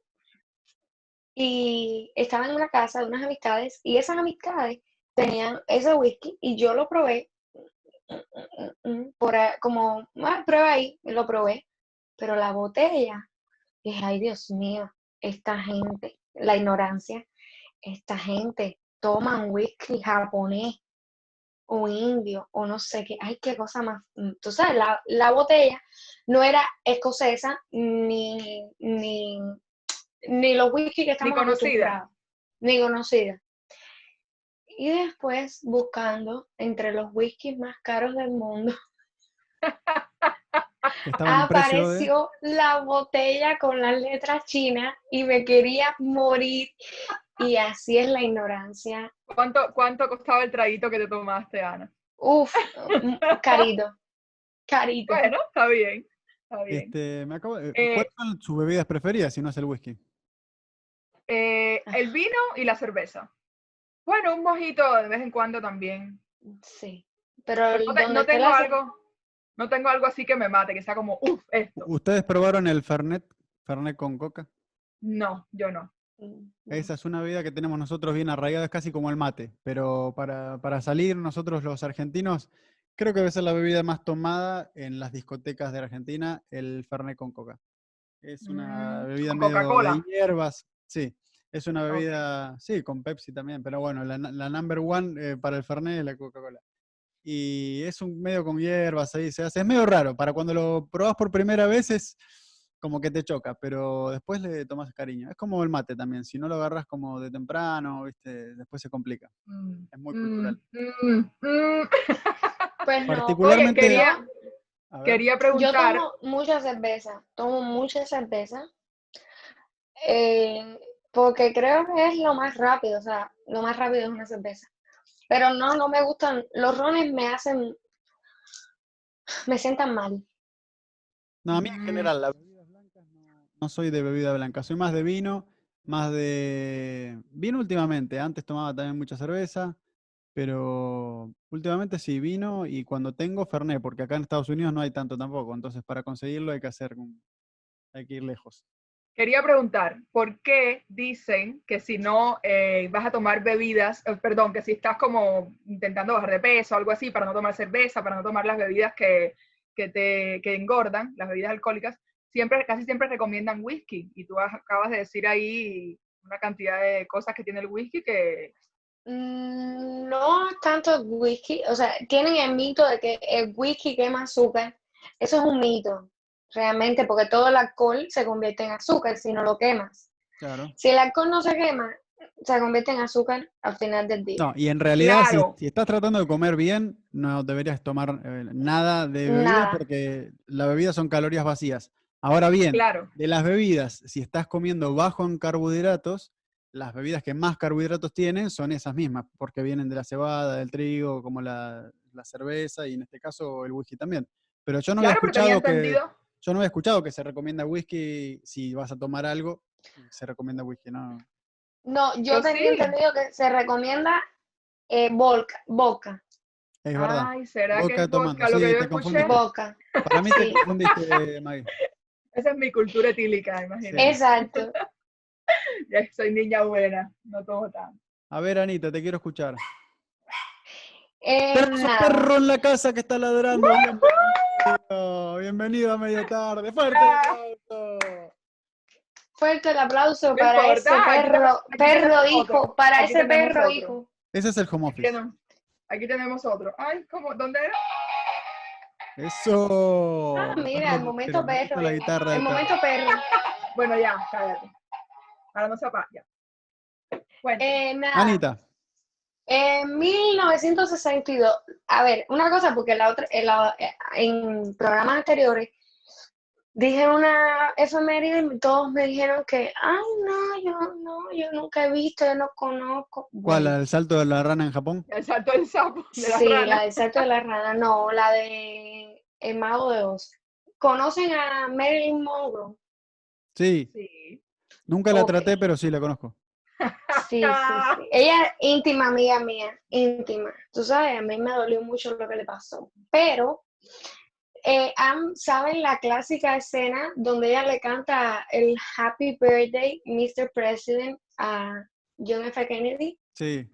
Y 1.36 2.12
estaba 2.16 2.46
en 2.46 2.56
una 2.56 2.70
casa 2.70 3.00
de 3.00 3.08
unas 3.08 3.24
amistades 3.24 3.80
y 3.84 3.98
esas 3.98 4.18
amistades 4.18 4.80
tenían 5.16 5.60
ese 5.68 5.94
whisky 5.96 6.38
y 6.42 6.56
yo 6.58 6.74
lo 6.74 6.88
probé 6.88 7.32
por 9.18 9.36
como, 9.62 10.08
ah, 10.24 10.44
prueba 10.46 10.74
ahí, 10.74 11.00
lo 11.04 11.26
probé, 11.26 11.66
pero 12.18 12.36
la 12.36 12.52
botella, 12.52 13.30
dije, 13.84 14.04
ay 14.04 14.20
Dios 14.20 14.52
mío, 14.52 14.92
esta 15.22 15.60
gente, 15.60 16.20
la 16.34 16.56
ignorancia, 16.58 17.26
esta 17.82 18.18
gente 18.18 18.80
toma 19.00 19.44
un 19.44 19.52
whisky 19.52 20.02
japonés 20.02 20.80
o 21.66 21.88
indio 21.88 22.48
o 22.52 22.66
no 22.66 22.78
sé 22.78 23.04
qué, 23.06 23.18
ay, 23.20 23.40
qué 23.42 23.56
cosa 23.56 23.82
más, 23.82 24.04
tú 24.42 24.52
sabes, 24.52 24.76
la, 24.76 25.02
la 25.06 25.32
botella 25.32 25.82
no 26.28 26.44
era 26.44 26.66
escocesa 26.84 27.60
ni, 27.72 28.70
ni, 28.80 29.40
ni 30.28 30.54
los 30.56 30.72
whisky 30.74 31.06
que 31.06 31.12
estamos 31.12 31.38
conocida. 31.38 31.68
acostumbrados, 31.70 32.10
ni 32.60 32.80
conocida. 32.82 33.42
Y 34.68 34.90
después, 34.90 35.60
buscando 35.64 36.50
entre 36.58 36.92
los 36.94 37.10
whiskies 37.14 37.58
más 37.60 37.76
caros 37.84 38.16
del 38.16 38.32
mundo, 38.32 38.74
de- 39.62 41.14
apareció 41.26 42.30
la 42.42 42.82
botella 42.82 43.58
con 43.60 43.80
las 43.82 44.00
letras 44.02 44.44
chinas 44.46 44.96
y 45.12 45.24
me 45.24 45.46
quería 45.46 45.96
morir. 46.00 46.70
Y 47.40 47.56
así 47.56 47.98
es 47.98 48.08
la 48.10 48.22
ignorancia. 48.22 49.12
¿Cuánto, 49.26 49.72
¿Cuánto 49.74 50.08
costaba 50.08 50.44
el 50.44 50.52
traguito 50.52 50.90
que 50.90 51.00
te 51.00 51.08
tomaste, 51.08 51.62
Ana? 51.62 51.92
Uf, 52.18 52.54
mm, 53.02 53.16
carito, 53.42 53.98
carito. 54.68 55.14
Bueno, 55.14 55.38
está 55.48 55.68
bien. 55.68 56.08
Está 56.44 56.64
bien. 56.64 56.84
Este, 56.84 57.26
me 57.26 57.36
acabo 57.36 57.56
de- 57.58 57.70
Eh, 57.76 57.94
¿Cuáles 57.96 58.14
son 58.16 58.42
sus 58.42 58.58
bebidas 58.58 58.86
preferidas 58.86 59.34
si 59.34 59.42
no 59.42 59.50
es 59.50 59.58
el 59.58 59.66
whisky? 59.66 59.98
Eh, 61.28 61.82
el 61.86 62.12
vino 62.12 62.36
y 62.56 62.64
la 62.64 62.76
cerveza. 62.76 63.32
Bueno, 64.06 64.36
un 64.36 64.44
mojito 64.44 64.94
de 64.96 65.08
vez 65.08 65.22
en 65.22 65.32
cuando 65.32 65.62
también. 65.62 66.20
Sí, 66.62 67.06
pero 67.46 67.72
el- 67.76 67.86
No, 67.86 67.94
te- 67.94 68.34
tengo 68.34 68.50
la- 68.50 68.58
algo, 68.58 68.96
no 69.58 69.70
tengo 69.70 69.90
algo 69.90 70.06
así 70.06 70.26
que 70.26 70.36
me 70.36 70.50
mate, 70.50 70.74
que 70.74 70.82
sea 70.82 70.96
como, 70.96 71.18
uff, 71.22 71.42
esto. 71.52 71.84
¿Ustedes 71.88 72.24
probaron 72.24 72.68
el 72.68 72.84
Fernet? 72.84 73.24
Fernet 73.66 73.96
con 73.96 74.18
coca. 74.18 74.48
No, 75.02 75.48
yo 75.52 75.72
no. 75.72 75.94
Mm, 76.18 76.50
Esa 76.68 76.94
es 76.96 77.06
una 77.06 77.22
bebida 77.22 77.44
que 77.44 77.52
tenemos 77.52 77.80
nosotros 77.80 78.14
bien 78.14 78.30
arraigada, 78.30 78.66
es 78.66 78.72
casi 78.72 78.92
como 78.92 79.10
el 79.10 79.16
mate. 79.16 79.54
Pero 79.64 80.14
para, 80.16 80.58
para 80.60 80.82
salir, 80.82 81.16
nosotros 81.16 81.64
los 81.64 81.84
argentinos, 81.84 82.50
creo 82.96 83.14
que 83.14 83.20
debe 83.22 83.32
ser 83.32 83.44
la 83.44 83.54
bebida 83.54 83.84
más 83.84 84.04
tomada 84.04 84.72
en 84.76 85.00
las 85.00 85.12
discotecas 85.14 85.72
de 85.72 85.80
Argentina, 85.80 86.44
el 86.52 86.86
Fernet 86.90 87.18
con 87.18 87.32
coca. 87.32 87.60
Es 88.22 88.48
una 88.48 89.02
Mm, 89.04 89.08
bebida 89.08 89.34
medio 89.34 89.58
de 89.82 90.02
hierbas. 90.08 90.68
Sí, 90.88 91.16
es 91.52 91.68
una 91.68 91.84
bebida, 91.84 92.56
sí, 92.60 92.82
con 92.84 93.04
Pepsi 93.04 93.32
también, 93.34 93.62
pero 93.64 93.80
bueno, 93.80 94.04
la, 94.04 94.18
la 94.18 94.50
number 94.50 94.80
one 94.80 95.14
eh, 95.32 95.38
para 95.38 95.58
el 95.58 95.64
Fernet 95.64 96.00
es 96.00 96.06
la 96.06 96.16
Coca-Cola. 96.18 96.60
Y 97.24 97.84
es 97.84 98.02
un 98.02 98.22
medio 98.22 98.44
con 98.44 98.58
hierbas 98.60 99.16
ahí, 99.16 99.32
se 99.32 99.44
hace, 99.44 99.62
es 99.62 99.66
medio 99.66 99.86
raro. 99.86 100.16
Para 100.16 100.34
cuando 100.34 100.54
lo 100.54 100.88
probás 100.92 101.16
por 101.16 101.32
primera 101.32 101.68
vez 101.68 101.90
es 101.92 102.18
como 102.80 103.00
que 103.00 103.10
te 103.12 103.24
choca, 103.24 103.54
pero 103.54 104.10
después 104.10 104.42
le 104.42 104.66
tomas 104.66 104.92
cariño. 104.94 105.30
Es 105.32 105.38
como 105.38 105.64
el 105.64 105.70
mate 105.70 105.96
también, 105.96 106.26
si 106.26 106.38
no 106.38 106.50
lo 106.50 106.56
agarras 106.56 106.86
como 106.86 107.22
de 107.22 107.32
temprano, 107.32 108.04
¿viste? 108.04 108.56
después 108.56 108.82
se 108.82 108.90
complica. 108.90 109.30
Mm, 109.46 109.86
Es 109.90 110.00
muy 110.00 110.14
mm, 110.14 110.22
cultural. 110.22 110.62
mm, 110.72 111.48
mm. 111.48 111.90
Pues 112.86 113.08
Particularmente- 113.08 113.80
quería. 113.80 114.28
Quería 115.06 115.34
Yo 115.34 115.40
preguntar, 115.40 115.96
tomo 115.96 116.12
mucha 116.22 116.60
cerveza, 116.60 117.24
tomo 117.34 117.62
mucha 117.64 118.06
cerveza, 118.06 118.64
eh, 120.08 120.80
porque 121.12 121.54
creo 121.54 121.86
que 121.86 122.08
es 122.08 122.18
lo 122.18 122.34
más 122.34 122.56
rápido, 122.56 123.00
o 123.00 123.02
sea, 123.02 123.32
lo 123.48 123.62
más 123.62 123.78
rápido 123.78 124.04
es 124.04 124.10
una 124.10 124.26
cerveza. 124.26 124.68
Pero 125.30 125.54
no, 125.54 125.76
no 125.76 125.88
me 125.88 126.04
gustan, 126.04 126.44
los 126.54 126.78
rones 126.78 127.14
me 127.14 127.28
hacen, 127.28 127.76
me 129.48 129.58
sientan 129.58 129.94
mal. 129.94 130.24
No, 131.44 131.58
a 131.58 131.62
mí 131.62 131.70
en 131.70 131.86
general, 131.86 132.22
las 132.22 132.34
bebidas 132.34 132.68
blancas 132.68 133.04
no, 133.12 133.50
no 133.60 133.70
soy 133.70 133.90
de 133.90 134.02
bebida 134.02 134.34
blanca, 134.34 134.64
soy 134.64 134.76
más 134.76 134.94
de 134.94 135.04
vino, 135.04 135.48
más 135.84 136.12
de 136.12 137.22
vino 137.32 137.60
últimamente. 137.60 138.20
Antes 138.20 138.46
tomaba 138.46 138.74
también 138.74 138.98
mucha 138.98 139.18
cerveza, 139.18 139.78
pero 140.34 141.34
últimamente 141.52 142.00
sí, 142.00 142.20
vino 142.20 142.66
y 142.66 142.84
cuando 142.84 143.14
tengo 143.14 143.46
Fernet, 143.46 143.82
porque 143.82 144.04
acá 144.04 144.16
en 144.16 144.24
Estados 144.24 144.50
Unidos 144.50 144.74
no 144.74 144.82
hay 144.82 144.92
tanto 144.92 145.18
tampoco, 145.18 145.54
entonces 145.54 145.84
para 145.84 146.02
conseguirlo 146.04 146.52
hay 146.52 146.60
que 146.60 146.68
hacer, 146.68 146.96
hay 147.94 148.06
que 148.06 148.16
ir 148.16 148.24
lejos. 148.24 148.66
Quería 149.16 149.42
preguntar, 149.42 149.98
¿por 150.12 150.42
qué 150.42 150.86
dicen 150.88 151.64
que 151.68 151.80
si 151.80 151.98
no 151.98 152.40
eh, 152.44 152.88
vas 152.92 153.06
a 153.06 153.12
tomar 153.12 153.44
bebidas, 153.44 154.06
eh, 154.06 154.16
perdón, 154.22 154.54
que 154.54 154.62
si 154.62 154.74
estás 154.74 154.98
como 154.98 155.56
intentando 155.66 156.14
bajar 156.14 156.32
de 156.32 156.40
peso 156.40 156.76
o 156.76 156.78
algo 156.78 156.92
así, 156.92 157.12
para 157.12 157.26
no 157.26 157.34
tomar 157.34 157.54
cerveza, 157.54 158.04
para 158.04 158.16
no 158.16 158.24
tomar 158.24 158.46
las 158.46 158.58
bebidas 158.58 158.94
que, 158.96 159.36
que 159.76 159.90
te 159.90 160.42
que 160.42 160.56
engordan, 160.56 161.14
las 161.18 161.30
bebidas 161.30 161.52
alcohólicas, 161.52 162.00
siempre, 162.30 162.66
casi 162.66 162.84
siempre 162.84 163.08
recomiendan 163.08 163.64
whisky? 163.64 164.12
Y 164.16 164.26
tú 164.26 164.40
acabas 164.40 164.92
de 164.92 164.98
decir 164.98 165.28
ahí 165.28 166.00
una 166.24 166.40
cantidad 166.40 166.82
de 166.82 167.06
cosas 167.08 167.36
que 167.36 167.44
tiene 167.44 167.60
el 167.60 167.68
whisky 167.68 168.02
que 168.02 168.54
Mm, 169.06 170.08
No 170.10 170.50
tanto 170.62 170.96
el 170.96 171.02
whisky, 171.06 171.62
o 171.68 171.76
sea, 171.76 171.94
tienen 172.08 172.36
el 172.38 172.56
mito 172.56 172.88
de 172.88 173.00
que 173.00 173.20
el 173.22 173.54
whisky 173.56 173.96
quema 173.96 174.24
azúcar. 174.24 174.78
Eso 175.20 175.38
es 175.38 175.44
un 175.44 175.60
mito, 175.60 176.10
realmente, 176.54 177.06
porque 177.06 177.26
todo 177.28 177.48
el 177.48 177.56
alcohol 177.56 178.06
se 178.10 178.26
convierte 178.26 178.64
en 178.64 178.72
azúcar 178.72 179.18
si 179.18 179.34
no 179.34 179.44
lo 179.44 179.58
quemas. 179.58 180.10
Claro. 180.40 180.72
Si 180.76 180.90
el 180.90 180.98
alcohol 180.98 181.30
no 181.30 181.42
se 181.42 181.56
quema, 181.56 181.90
se 182.42 182.60
convierte 182.60 182.92
en 182.92 183.00
azúcar 183.02 183.50
al 183.62 183.78
final 183.78 184.08
del 184.08 184.26
día. 184.26 184.38
No, 184.40 184.54
y 184.56 184.68
en 184.68 184.80
realidad, 184.80 185.24
si- 185.26 185.36
Claro. 185.38 185.56
si, 185.58 185.66
estás 185.68 185.86
tratando 185.86 186.20
de 186.20 186.28
comer 186.28 186.56
bien, 186.56 186.98
no 187.12 187.44
deberías 187.44 187.82
tomar 187.82 188.22
eh, 188.24 188.46
nada 188.54 189.08
de 189.08 189.30
bebida 189.30 189.44
Nada. 189.44 189.72
porque 189.72 190.32
las 190.48 190.68
bebidas 190.68 190.96
son 190.96 191.10
calorías 191.10 191.46
vacías. 191.46 191.92
Ahora 192.22 192.50
bien, 192.50 192.72
Claro, 192.72 193.10
de 193.16 193.28
las 193.28 193.44
bebidas, 193.44 194.02
si 194.06 194.22
estás 194.22 194.48
comiendo 194.48 194.96
bajo 194.96 195.26
en 195.26 195.38
carbohidratos, 195.38 196.32
las 196.72 196.94
bebidas 196.94 197.22
que 197.22 197.34
más 197.34 197.58
carbohidratos 197.58 198.14
tienen 198.14 198.50
son 198.50 198.72
esas 198.72 198.96
mismas, 198.96 199.26
porque 199.38 199.62
vienen 199.62 199.90
de 199.90 199.96
la 199.96 200.04
cebada, 200.04 200.56
del 200.58 200.72
trigo, 200.72 201.22
como 201.22 201.42
la, 201.42 201.92
la 202.14 202.24
cerveza 202.26 202.88
y 202.88 202.94
en 202.94 203.04
este 203.04 203.20
caso 203.20 203.66
el 203.66 203.72
whisky 203.74 203.96
también. 203.98 204.28
Pero 204.64 204.80
yo 204.80 204.96
no 204.96 205.02
claro, 205.02 205.20
había 205.22 205.30
escuchado 205.30 205.62
que. 205.62 205.98
Yo 206.46 206.52
no 206.52 206.60
había 206.60 206.68
escuchado 206.68 207.02
que 207.02 207.12
se 207.12 207.24
recomienda 207.24 207.66
whisky 207.66 208.42
si 208.44 208.74
vas 208.74 208.92
a 208.92 208.98
tomar 208.98 209.26
algo, 209.26 209.64
se 210.10 210.26
recomienda 210.26 210.62
whisky, 210.64 210.92
no. 210.92 211.18
No, 211.86 212.14
yo 212.16 212.36
Yo 212.36 212.42
tenía 212.42 212.74
sí. 212.74 212.82
entendido 212.82 213.14
que 213.14 213.34
se 213.34 213.50
recomienda 213.50 214.22
eh, 214.90 215.10
vodka, 215.12 215.62
vodka, 215.68 216.22
Es 216.84 217.00
verdad. 217.00 217.28
Ay, 217.30 217.46
¿será 217.46 217.82
que 217.88 217.96
es 217.96 218.10
tomando, 218.10 218.34
vodka 218.34 218.50
lo 218.50 218.58
sí, 218.58 218.64
que 218.66 218.72
yo 218.74 218.78
te 218.78 218.84
escuché? 218.84 219.24
vodka. 219.24 219.78
Para 220.04 220.22
mí 220.22 220.32
te 220.32 220.52
confundiste, 220.54 221.42
Maggie. 221.42 221.64
Esa 222.34 222.50
es 222.52 222.58
mi 222.58 222.72
cultura 222.72 223.10
etílica, 223.10 223.64
imagínate. 223.64 224.10
Exacto. 224.10 224.72
Ya 225.90 226.00
soy 226.14 226.34
niña 226.34 226.64
buena, 226.64 227.12
no 227.26 227.44
tomo 227.44 227.70
tanto. 227.70 228.00
A 228.30 228.40
ver, 228.40 228.58
Anita, 228.60 228.92
te 228.92 229.02
quiero 229.02 229.18
escuchar. 229.18 229.56
Eh, 231.20 231.54
Tenemos 231.54 231.82
un 231.82 231.98
perro 232.00 232.38
en 232.38 232.48
la 232.48 232.58
casa 232.60 232.94
que 232.94 233.02
está 233.02 233.20
ladrando. 233.20 233.68
Bienvenido, 234.68 235.38
bienvenido 235.38 235.94
a 235.94 235.98
media 235.98 236.26
tarde. 236.26 236.72
Fuerte 236.72 236.98
el 237.00 237.10
aplauso. 237.20 238.00
Fuerte 239.34 239.72
el 239.72 239.78
aplauso 239.78 240.30
No 240.30 240.36
para 240.36 240.68
importa, 240.68 240.74
ese 240.74 240.90
perro, 240.90 241.32
tenemos- 241.32 241.64
perro 241.78 242.26
hijo, 242.28 242.60
otro, 242.62 242.76
para 242.76 242.98
aquí 243.00 243.14
ese 243.14 243.26
perro 243.26 243.60
otro. 243.62 243.70
hijo. 243.72 244.10
Ese 244.32 244.50
es 244.50 244.58
el 244.58 244.68
home 244.72 244.88
Aquí 244.88 244.94
office. 245.02 245.12
tenemos, 245.12 245.36
aquí 245.90 246.08
tenemos 246.08 246.46
otro. 246.46 246.74
Ay, 246.78 247.04
¿cómo? 247.10 247.34
¿Dónde 247.36 247.60
era? 247.60 247.74
Eso. 249.18 250.36
Ah, 250.38 250.56
mira, 250.58 250.96
el 250.96 251.04
momento 251.04 251.46
perro. 251.46 251.82
La 251.82 251.92
guitarra 251.92 252.36
El 252.36 252.42
momento 252.42 252.76
perro. 252.82 253.12
Bueno, 253.76 253.98
ya, 253.98 254.16
cállate. 254.32 254.72
Ahora 255.54 255.68
no 255.68 255.78
se 255.78 255.86
apaga, 255.86 256.08
ya. 256.12 256.24
Bueno, 257.44 257.60
Eh. 257.62 258.02
Anita. 258.14 258.60
En 259.46 259.98
1962, 259.98 261.54
a 261.88 262.04
ver, 262.04 262.26
una 262.30 262.50
cosa, 262.50 262.74
porque 262.74 262.96
la 262.96 263.10
otra, 263.10 263.28
en, 263.30 263.46
la- 263.46 263.76
en 264.16 264.76
programas 264.76 265.18
anteriores 265.18 265.70
dije 266.74 267.08
una 267.08 267.72
efeméride 267.78 268.40
y 268.56 268.60
todos 268.60 268.92
me 268.92 269.06
dijeron 269.06 269.44
que, 269.46 269.72
ay, 269.82 270.04
no, 270.26 270.64
yo 270.64 270.94
no, 270.96 271.32
yo 271.32 271.52
nunca 271.52 271.86
he 271.86 271.92
visto, 271.92 272.26
yo 272.26 272.36
no 272.36 272.50
conozco. 272.56 273.30
¿Cuál? 273.44 273.68
¿El 273.68 273.88
salto 273.88 274.18
de 274.18 274.26
la 274.26 274.42
rana 274.44 274.66
en 274.66 274.72
Japón? 274.72 275.06
el 275.10 275.24
salto 275.24 275.52
del 275.52 275.68
sapo 275.68 276.06
de 276.16 276.30
la 276.30 276.38
sí, 276.38 276.48
rana. 276.48 276.66
la 276.66 276.82
del 276.84 276.94
salto 276.94 277.20
de 277.20 277.26
la 277.28 277.40
rana, 277.42 277.74
no, 277.74 278.12
la 278.12 278.32
de 278.32 279.24
El 279.40 279.58
Mago 279.60 279.92
de 279.92 280.04
Oz. 280.04 280.32
¿Conocen 280.80 281.32
a 281.34 281.68
Marilyn 281.68 282.24
Monroe? 282.24 282.76
Sí. 283.56 283.90
Sí. 283.94 284.42
Nunca 284.86 285.14
la 285.14 285.22
Ok. 285.22 285.28
traté, 285.28 285.58
pero 285.58 285.78
sí 285.78 285.90
la 285.92 286.00
conozco. 286.00 286.36
Sí, 287.30 287.42
sí, 287.42 287.44
sí. 287.98 288.08
Ella 288.12 288.44
es 288.44 288.52
íntima 288.60 289.08
amiga 289.08 289.40
mía, 289.40 289.80
íntima. 289.90 290.54
Tú 290.72 290.84
sabes, 290.84 291.18
a 291.18 291.22
mí 291.22 291.38
me 291.38 291.52
dolió 291.52 291.82
mucho 291.82 292.16
lo 292.16 292.28
que 292.28 292.36
le 292.36 292.46
pasó. 292.46 292.92
Pero, 293.12 293.64
eh, 294.64 294.94
¿saben 295.36 295.82
la 295.82 295.98
clásica 296.00 296.56
escena 296.56 297.12
donde 297.16 297.50
ella 297.50 297.64
le 297.64 297.80
canta 297.80 298.46
el 298.52 298.76
Happy 298.98 299.38
Birthday, 299.40 300.02
Mr. 300.06 300.52
President, 300.54 301.20
a 301.38 301.84
John 302.18 302.46
F. 302.46 302.68
Kennedy? 302.68 303.20
Sí. 303.34 303.70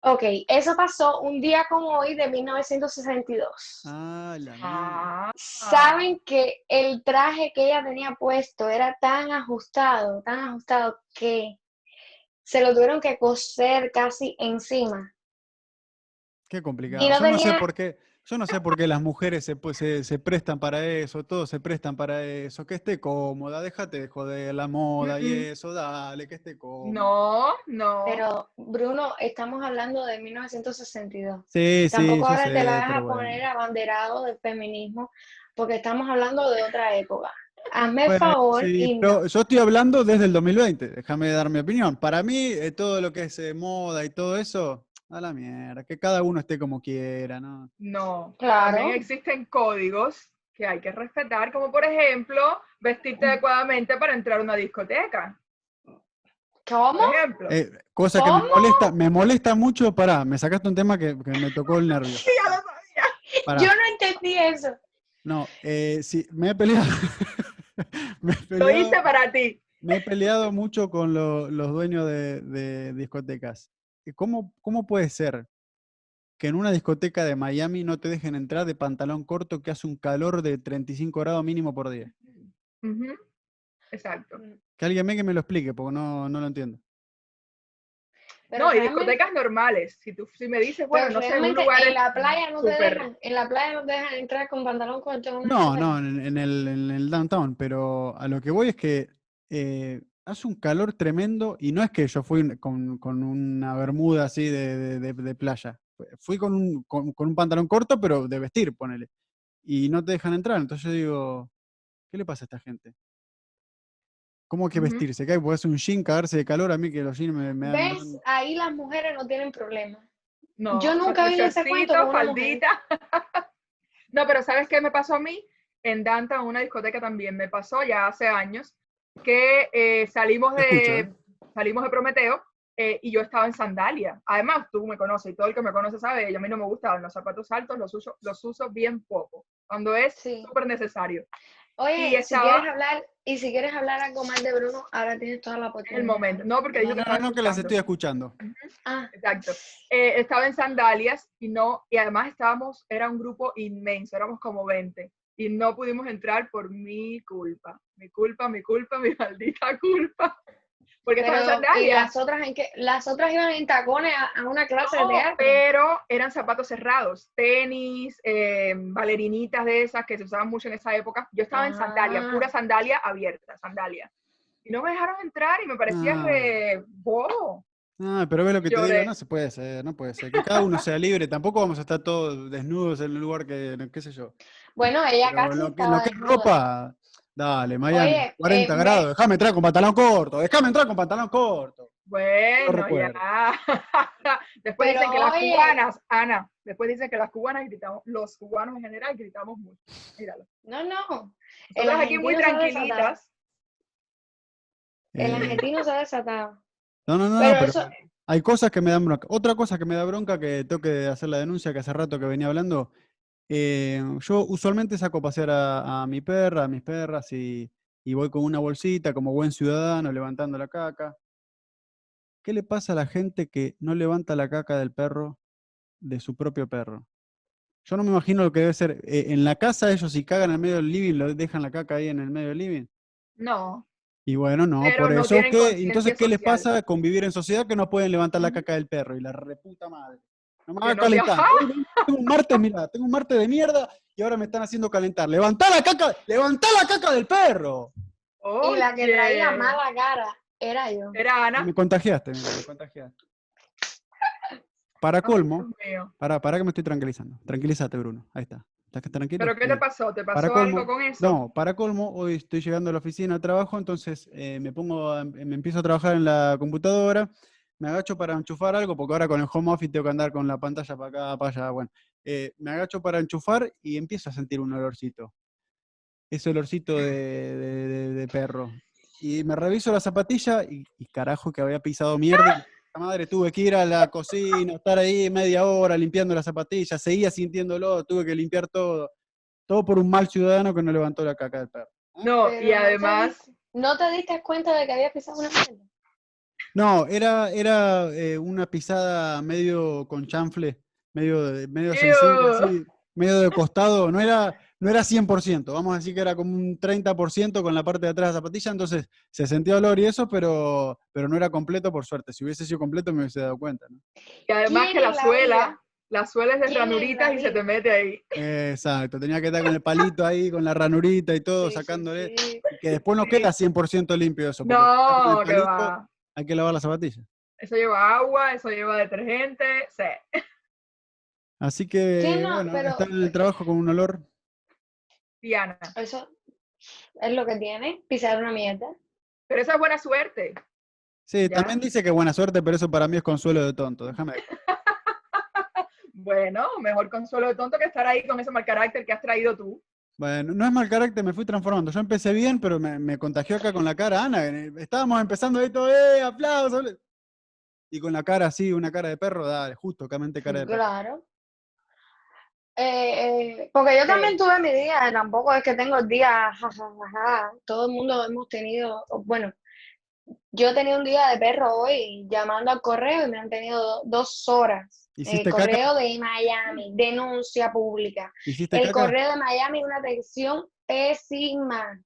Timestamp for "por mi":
156.50-157.20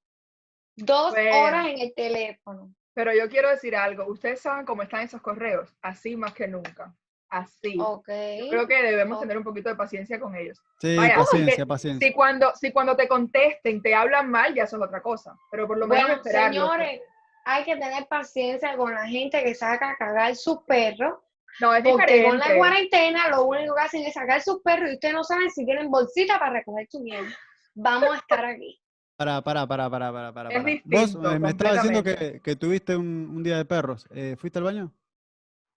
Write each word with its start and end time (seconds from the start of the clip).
Dos 0.77 1.13
Bueno. 1.13 1.41
horas 1.43 1.67
en 1.69 1.79
el 1.79 1.95
teléfono. 1.95 2.75
Pero 2.95 3.13
yo 3.15 3.29
quiero 3.29 3.51
decir 3.51 3.77
algo. 3.77 4.07
Ustedes 4.07 4.41
saben 4.41 4.65
cómo 4.65 4.83
están 4.83 5.03
esos 5.03 5.21
correos. 5.21 5.75
Así 5.83 6.17
más 6.17 6.33
que 6.35 6.49
nunca. 6.49 6.95
Así. 7.29 7.77
Ok. 7.81 8.05
Creo 8.07 8.67
que 8.67 8.83
debemos 8.83 9.21
tener 9.21 9.39
un 9.39 9.45
poquito 9.45 9.69
de 9.71 9.75
paciencia 9.77 10.21
con 10.21 10.35
ellos. 10.37 10.59
Sí, 10.79 10.97
Vaya, 10.97 11.17
paciencia, 11.17 11.65
paciencia. 11.67 12.07
Si 12.09 12.13
cuando, 12.15 12.55
si 12.55 12.73
cuando 12.73 12.95
te 12.97 13.09
contesten 13.09 13.81
te 13.81 13.95
hablan 13.95 14.31
mal, 14.31 14.55
ya 14.55 14.65
eso 14.65 14.77
es 14.77 14.83
otra 14.83 15.01
cosa. 15.03 15.35
Pero 15.51 15.67
por 15.67 15.79
lo 15.79 15.87
menos 15.87 16.05
Bueno, 16.05 16.17
esperarlo. 16.23 16.61
señores, 16.61 17.01
hay 17.44 17.64
que 17.64 17.76
tener 17.76 18.07
paciencia 18.09 18.76
con 18.76 18.94
la 18.94 19.07
gente 19.07 19.42
que 19.42 19.55
saca 19.55 19.90
a 19.90 19.96
cagar 19.96 20.37
sus 20.37 20.59
perros, 20.66 21.14
No, 21.61 21.74
es 21.74 21.83
porque 21.83 22.22
con 22.24 22.38
la 22.38 22.44
diferente. 22.44 22.57
cuarentena 22.59 23.28
lo 23.28 23.44
único 23.44 23.74
que 23.74 23.81
hacen 23.83 24.02
es 24.05 24.14
sacar 24.14 24.40
sus 24.42 24.61
perros 24.62 24.90
y 24.90 24.94
ustedes 24.94 25.14
no 25.14 25.24
saben 25.24 25.50
si 25.50 25.64
tienen 25.64 25.90
bolsita 25.90 26.38
para 26.38 26.55
recoger 26.55 26.87
su 26.90 27.00
mierda. 27.00 27.28
vamos 27.74 28.11
a 28.11 28.16
estar 28.18 28.44
aquí. 28.44 28.78
Para, 29.16 29.40
para, 29.42 29.66
para, 29.66 29.88
para, 29.90 30.12
para, 30.12 30.33
para. 30.33 30.50
Es 30.50 30.64
distinto, 30.64 31.20
Vos 31.20 31.35
eh, 31.35 31.38
me 31.38 31.50
estabas 31.50 31.74
diciendo 31.83 32.02
que, 32.02 32.40
que 32.42 32.57
tuviste 32.57 32.96
un, 32.96 33.07
un 33.37 33.42
día 33.42 33.57
de 33.57 33.64
perros. 33.64 34.07
Eh, 34.11 34.35
¿Fuiste 34.38 34.59
al 34.59 34.64
baño? 34.64 34.92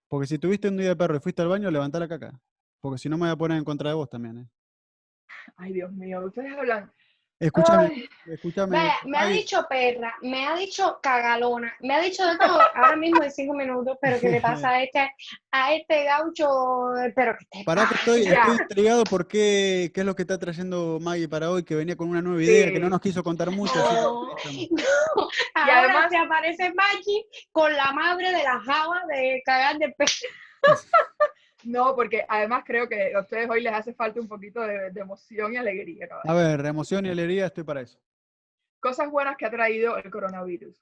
Porque 0.07 0.25
si 0.27 0.39
tuviste 0.39 0.67
un 0.69 0.77
día 0.77 0.89
de 0.89 0.95
perros 0.95 1.17
y 1.19 1.21
fuiste 1.21 1.41
al 1.41 1.49
baño, 1.49 1.69
levantá 1.69 1.99
la 1.99 2.07
caca. 2.07 2.39
Porque 2.81 2.97
si 2.97 3.09
no 3.09 3.17
me 3.17 3.23
voy 3.25 3.31
a 3.31 3.35
poner 3.35 3.57
en 3.57 3.63
contra 3.65 3.89
de 3.89 3.95
vos 3.95 4.09
también. 4.09 4.37
¿eh? 4.39 4.47
Ay, 5.57 5.73
Dios 5.73 5.91
mío, 5.91 6.21
ustedes 6.25 6.53
hablan. 6.57 6.91
Escúchame, 7.37 7.87
Ay, 7.93 8.09
escúchame. 8.33 8.91
Me 9.03 9.17
ha 9.17 9.27
dicho 9.27 9.65
perra, 9.69 10.15
me 10.21 10.47
ha 10.47 10.55
dicho 10.55 10.99
cagalona, 11.03 11.75
me 11.81 11.93
ha 11.93 11.99
dicho 11.99 12.25
de 12.25 12.37
todo 12.37 12.61
ahora 12.73 12.95
mismo 12.95 13.21
en 13.23 13.31
cinco 13.31 13.53
minutos, 13.53 13.97
pero 14.01 14.19
¿qué 14.21 14.29
le 14.29 14.39
pasa 14.41 14.69
a 14.69 14.81
este, 14.83 15.11
a 15.51 15.73
este 15.73 16.05
gaucho? 16.05 16.47
Pero 17.13 17.35
que 17.37 17.45
te 17.51 17.63
Pará 17.65 17.87
que 17.89 17.95
estoy, 17.95 18.21
estoy 18.25 18.55
intrigado 18.61 19.03
por 19.03 19.27
qué, 19.27 19.91
qué 19.93 19.99
es 19.99 20.05
lo 20.05 20.15
que 20.15 20.21
está 20.21 20.37
trayendo 20.39 20.97
Maggie 21.01 21.27
para 21.27 21.51
hoy, 21.51 21.63
que 21.63 21.75
venía 21.75 21.97
con 21.97 22.07
una 22.09 22.21
nueva 22.21 22.41
idea, 22.41 22.71
que 22.71 22.79
no 22.79 22.89
nos 22.89 23.01
quiso 23.01 23.21
contar 23.21 23.51
mucho. 23.51 23.73
así 23.73 23.89
que 23.95 24.01
No. 24.01 24.31
aprovechamos. 24.31 24.69
Ahora 25.55 25.79
además- 25.83 26.09
se 26.09 26.17
aparece 26.17 26.73
Maggie 26.73 27.25
con 27.51 27.73
la 27.73 27.91
madre 27.91 28.31
de 28.31 28.43
la 28.43 28.59
java 28.61 29.01
de 29.09 29.41
cagar 29.45 29.77
de 29.77 29.89
perro. 29.89 30.11
No, 31.65 31.95
porque 31.95 32.23
además 32.29 32.63
creo 32.65 32.87
que 32.87 33.13
a 33.15 33.21
ustedes 33.21 33.49
hoy 33.49 33.61
les 33.61 33.73
hace 33.73 33.93
falta 33.93 34.19
un 34.21 34.27
poquito 34.27 34.61
de, 34.61 34.91
de 34.91 35.01
emoción 35.01 35.53
y 35.53 35.57
alegría. 35.57 36.07
A 36.23 36.33
ver, 36.33 36.63
emoción 36.65 37.05
y 37.05 37.09
alegría, 37.09 37.47
estoy 37.47 37.63
para 37.63 37.81
eso. 37.81 37.99
Cosas 38.79 39.09
buenas 39.09 39.35
que 39.35 39.45
ha 39.47 39.49
traído 39.51 39.97
el 39.97 40.11
coronavirus. 40.11 40.79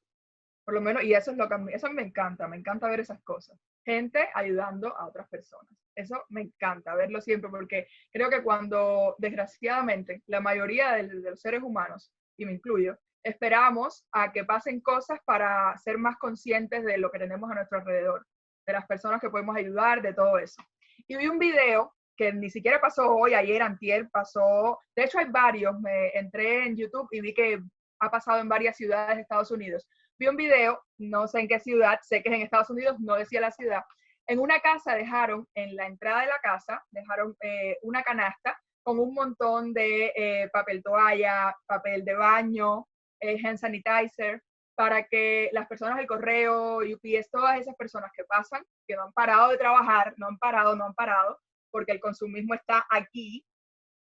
Por 0.65 0.73
lo 0.73 0.81
menos, 0.81 1.03
y 1.03 1.13
eso 1.13 1.31
es 1.31 1.37
lo 1.37 1.47
que 1.47 1.53
a 1.53 1.57
mí- 1.57 1.73
eso 1.73 1.89
me 1.91 2.01
encanta, 2.01 2.47
me 2.47 2.57
encanta 2.57 2.89
ver 2.89 2.99
esas 2.99 3.21
cosas. 3.21 3.57
Gente 3.85 4.27
ayudando 4.33 4.95
a 4.97 5.07
otras 5.07 5.27
personas. 5.29 5.69
Eso 5.95 6.23
me 6.29 6.41
encanta 6.41 6.95
verlo 6.95 7.21
siempre, 7.21 7.49
porque 7.49 7.87
creo 8.11 8.29
que 8.29 8.43
cuando, 8.43 9.15
desgraciadamente, 9.19 10.21
la 10.27 10.41
mayoría 10.41 10.93
del- 10.93 11.21
de 11.21 11.29
los 11.31 11.39
seres 11.41 11.61
humanos, 11.63 12.11
y 12.37 12.45
me 12.45 12.53
incluyo, 12.53 12.97
esperamos 13.23 14.05
a 14.11 14.31
que 14.33 14.43
pasen 14.43 14.81
cosas 14.81 15.19
para 15.23 15.77
ser 15.77 15.97
más 15.97 16.17
conscientes 16.17 16.83
de 16.83 16.97
lo 16.97 17.09
que 17.11 17.19
tenemos 17.19 17.49
a 17.51 17.55
nuestro 17.55 17.79
alrededor, 17.79 18.25
de 18.65 18.73
las 18.73 18.85
personas 18.85 19.21
que 19.21 19.29
podemos 19.29 19.55
ayudar, 19.55 20.01
de 20.01 20.13
todo 20.13 20.37
eso. 20.39 20.61
Y 21.07 21.17
vi 21.17 21.27
un 21.27 21.39
video 21.39 21.93
que 22.15 22.31
ni 22.31 22.49
siquiera 22.49 22.79
pasó 22.79 23.15
hoy, 23.15 23.33
ayer, 23.33 23.61
antier, 23.61 24.09
pasó, 24.09 24.79
de 24.95 25.03
hecho 25.03 25.19
hay 25.19 25.25
varios, 25.25 25.79
me 25.79 26.09
entré 26.09 26.65
en 26.65 26.77
YouTube 26.77 27.07
y 27.11 27.21
vi 27.21 27.33
que 27.33 27.59
ha 27.99 28.09
pasado 28.09 28.39
en 28.39 28.49
varias 28.49 28.77
ciudades 28.77 29.15
de 29.15 29.21
Estados 29.21 29.51
Unidos. 29.51 29.87
Vi 30.19 30.27
un 30.27 30.35
video, 30.35 30.81
no 30.99 31.27
sé 31.27 31.41
en 31.41 31.47
qué 31.47 31.59
ciudad, 31.59 31.99
sé 32.03 32.21
que 32.21 32.29
es 32.29 32.35
en 32.35 32.41
Estados 32.41 32.69
Unidos, 32.69 32.99
no 32.99 33.15
decía 33.15 33.41
la 33.41 33.51
ciudad. 33.51 33.83
En 34.27 34.39
una 34.39 34.59
casa 34.59 34.95
dejaron, 34.95 35.47
en 35.55 35.75
la 35.75 35.87
entrada 35.87 36.21
de 36.21 36.27
la 36.27 36.39
casa, 36.39 36.83
dejaron 36.91 37.35
eh, 37.41 37.77
una 37.81 38.03
canasta 38.03 38.57
con 38.83 38.99
un 38.99 39.13
montón 39.13 39.73
de 39.73 40.13
eh, 40.15 40.49
papel 40.51 40.83
toalla, 40.83 41.55
papel 41.65 42.05
de 42.05 42.15
baño, 42.15 42.87
eh, 43.19 43.37
hand 43.43 43.57
sanitizer, 43.57 44.41
para 44.75 45.03
que 45.03 45.49
las 45.53 45.67
personas 45.67 45.97
del 45.97 46.07
correo, 46.07 46.77
UPS, 46.79 47.29
todas 47.31 47.59
esas 47.59 47.75
personas 47.75 48.12
que 48.15 48.23
pasan, 48.25 48.63
que 48.88 48.95
no 48.95 49.03
han 49.03 49.13
parado 49.13 49.49
de 49.51 49.57
trabajar, 49.57 50.13
no 50.17 50.27
han 50.27 50.38
parado, 50.38 50.75
no 50.75 50.86
han 50.86 50.93
parado, 50.95 51.39
porque 51.71 51.91
el 51.91 51.99
consumismo 51.99 52.53
está 52.53 52.86
aquí, 52.89 53.45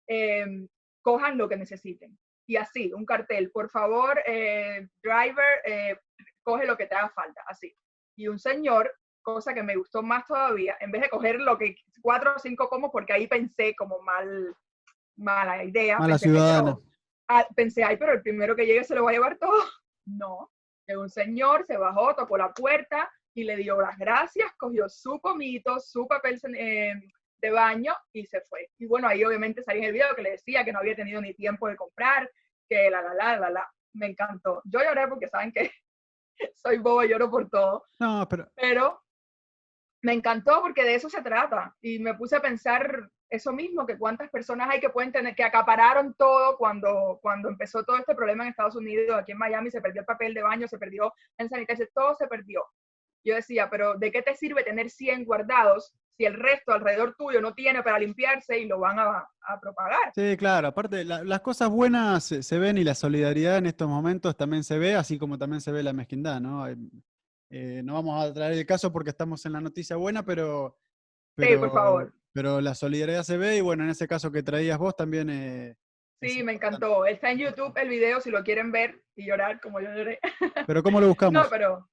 em, 0.09 0.67
cojan 1.03 1.37
lo 1.39 1.49
que 1.49 1.57
necesiten. 1.57 2.19
Y 2.47 2.57
así, 2.57 2.93
un 2.93 3.05
cartel, 3.07 3.51
por 3.51 3.71
favor, 3.71 4.21
eh, 4.27 4.89
driver, 5.03 5.61
eh, 5.65 5.97
coge 6.43 6.67
lo 6.67 6.77
que 6.77 6.87
te 6.87 6.95
haga 6.95 7.11
falta, 7.11 7.43
así. 7.47 7.75
Y 8.17 8.29
un 8.29 8.39
señor, 8.39 8.93
cosa 9.23 9.55
que 9.55 9.63
me 9.63 9.77
gustó 9.77 10.03
más 10.03 10.27
todavía, 10.27 10.77
en 10.81 10.91
vez 10.91 11.03
de 11.03 11.09
coger 11.11 11.41
lo 11.41 11.57
que 11.57 11.77
cuatro 12.01 12.35
o 12.37 12.39
cinco 12.39 12.69
como, 12.69 12.91
porque 12.91 13.13
ahí 13.13 13.27
pensé 13.29 13.75
como 13.77 14.01
mal, 14.01 14.57
mala 15.17 15.63
idea. 15.65 15.99
Mala 15.99 16.15
pensé, 16.15 16.29
"Ay, 16.29 16.33
pero- 16.35 16.45
ciudadana. 16.45 16.79
ah, 17.29 17.47
pensé, 17.55 17.85
ay, 17.85 17.97
pero 17.97 18.13
el 18.13 18.23
primero 18.23 18.57
que 18.57 18.67
llegue 18.67 18.85
se 18.85 18.95
lo 18.95 19.05
va 19.05 19.11
a 19.11 19.15
llevar 19.15 19.37
todo. 19.39 19.53
No, 20.05 20.51
un 20.89 21.09
señor, 21.09 21.65
se 21.65 21.77
bajó, 21.77 22.15
tocó 22.15 22.37
la 22.37 22.53
puerta 22.53 23.11
y 23.35 23.45
le 23.45 23.57
dio 23.57 23.81
las 23.81 23.97
gracias, 23.97 24.53
cogió 24.59 24.89
su 24.89 25.21
pomito, 25.21 25.81
su 25.81 26.07
papel 26.07 26.41
eh, 26.57 26.95
de 27.41 27.51
baño 27.51 27.95
y 28.13 28.27
se 28.27 28.41
fue. 28.43 28.71
Y 28.79 28.87
bueno, 28.87 29.09
ahí 29.09 29.25
obviamente 29.25 29.63
salí 29.63 29.79
en 29.81 29.87
el 29.87 29.93
video 29.93 30.15
que 30.15 30.23
le 30.23 30.33
decía 30.33 30.65
que 30.65 30.73
no 30.73 30.81
había 30.81 30.95
tenido 30.95 31.21
ni 31.21 31.35
tiempo 31.35 31.69
de 31.69 31.77
comprar, 31.77 32.31
que 32.69 32.91
la, 32.91 33.03
la, 33.03 33.15
la, 33.15 33.37
la, 33.39 33.51
la. 33.51 33.73
Me 33.95 34.07
encantó. 34.07 34.63
Yo 34.65 34.81
lloré 34.81 35.09
porque 35.09 35.29
saben 35.29 35.53
que 35.53 35.71
soy 36.55 36.79
boba, 36.79 37.05
lloro 37.05 37.31
por 37.31 37.49
todo 37.49 37.85
No, 37.99 38.27
pero 38.29 38.51
pero 38.55 39.03
me 40.03 40.13
encantó 40.13 40.61
porque 40.61 40.85
de 40.85 40.95
eso 40.95 41.09
se 41.09 41.23
trata 41.23 41.77
y 41.81 41.99
me 41.99 42.15
puse 42.15 42.37
a 42.37 42.43
pensar 42.43 43.09
eso 43.33 43.53
mismo, 43.53 43.87
que 43.87 43.99
cuántas 43.99 44.31
personas 44.31 44.69
hay 44.71 44.81
que 44.81 44.91
pueden 44.91 45.11
tener, 45.13 45.35
que 45.35 45.43
acapararon 45.45 46.15
todo 46.15 46.57
cuando, 46.59 47.19
cuando 47.23 47.49
empezó 47.49 47.83
todo 47.85 47.97
este 47.97 48.15
problema 48.15 48.45
en 48.45 48.51
Estados 48.51 48.77
Unidos, 48.77 49.19
aquí 49.19 49.33
en 49.33 49.39
Miami 49.39 49.71
se 49.71 49.81
perdió 49.81 50.01
el 50.03 50.07
papel 50.07 50.35
de 50.35 50.43
baño, 50.43 50.69
se 50.69 50.79
perdió 50.79 51.13
el 51.39 51.49
sanitizer, 51.49 51.91
todo 51.95 52.15
se 52.15 52.27
perdió. 52.27 52.65
Yo 53.25 53.35
decía, 53.35 53.71
pero 53.71 53.95
¿de 53.95 54.11
qué 54.13 54.21
te 54.23 54.35
sirve 54.37 54.63
tener 54.65 54.91
100 54.91 55.25
guardados 55.25 55.95
si 56.17 56.25
el 56.27 56.35
resto 56.35 56.73
alrededor 56.73 57.15
tuyo 57.17 57.41
no 57.41 57.55
tiene 57.55 57.83
para 57.83 57.99
limpiarse 57.99 58.59
y 58.59 58.67
lo 58.67 58.79
van 58.81 58.99
a, 58.99 59.27
a 59.49 59.61
propagar? 59.61 60.13
sí, 60.15 60.37
claro, 60.37 60.69
aparte 60.69 61.05
la- 61.05 61.25
las 61.25 61.41
cosas 61.41 61.71
buenas 61.71 62.25
se, 62.25 62.43
se 62.43 62.59
ven 62.59 62.77
y 62.79 62.85
la 62.85 62.95
solidaridad 62.95 63.57
en 63.59 63.67
estos 63.67 63.89
momentos 63.89 64.37
también 64.37 64.63
se 64.65 64.79
ve, 64.79 64.95
así 64.95 65.19
como 65.19 65.39
también 65.39 65.61
se 65.61 65.73
ve 65.73 65.83
la 65.83 65.93
mezquindad, 65.93 66.41
¿no? 66.41 66.69
Eh, 67.55 67.83
no 67.85 67.95
vamos 67.95 68.23
a 68.25 68.33
traer 68.33 68.53
el 68.55 68.67
caso 68.67 68.93
porque 68.93 69.11
estamos 69.11 69.45
en 69.47 69.53
la 69.53 69.61
noticia 69.61 69.97
buena, 69.97 70.23
pero, 70.25 70.77
Sí, 71.39 71.57
por 71.57 71.73
favor. 71.73 72.13
Pero 72.33 72.61
la 72.61 72.75
solidaridad 72.75 73.23
se 73.23 73.37
ve 73.37 73.57
y 73.57 73.61
bueno, 73.61 73.85
en 73.85 73.91
ese 73.91 74.07
caso 74.09 74.31
que 74.33 74.43
traías 74.43 74.79
vos 74.79 74.97
también... 74.97 75.31
eh, 75.31 75.77
Sí, 76.21 76.43
me 76.45 76.53
encantó. 76.53 77.05
Está 77.05 77.33
en 77.33 77.39
YouTube 77.39 77.77
el 77.77 77.89
video 77.89 78.21
si 78.21 78.31
lo 78.31 78.45
quieren 78.45 78.71
ver 78.71 79.03
y 79.17 79.27
llorar 79.27 79.61
como 79.61 79.81
yo 79.81 79.89
lloré. 79.93 80.21
Pero 80.69 80.81
¿cómo 80.83 81.01
lo 81.01 81.09
buscamos? 81.15 81.43
No, 81.43 81.51
pero 81.51 81.89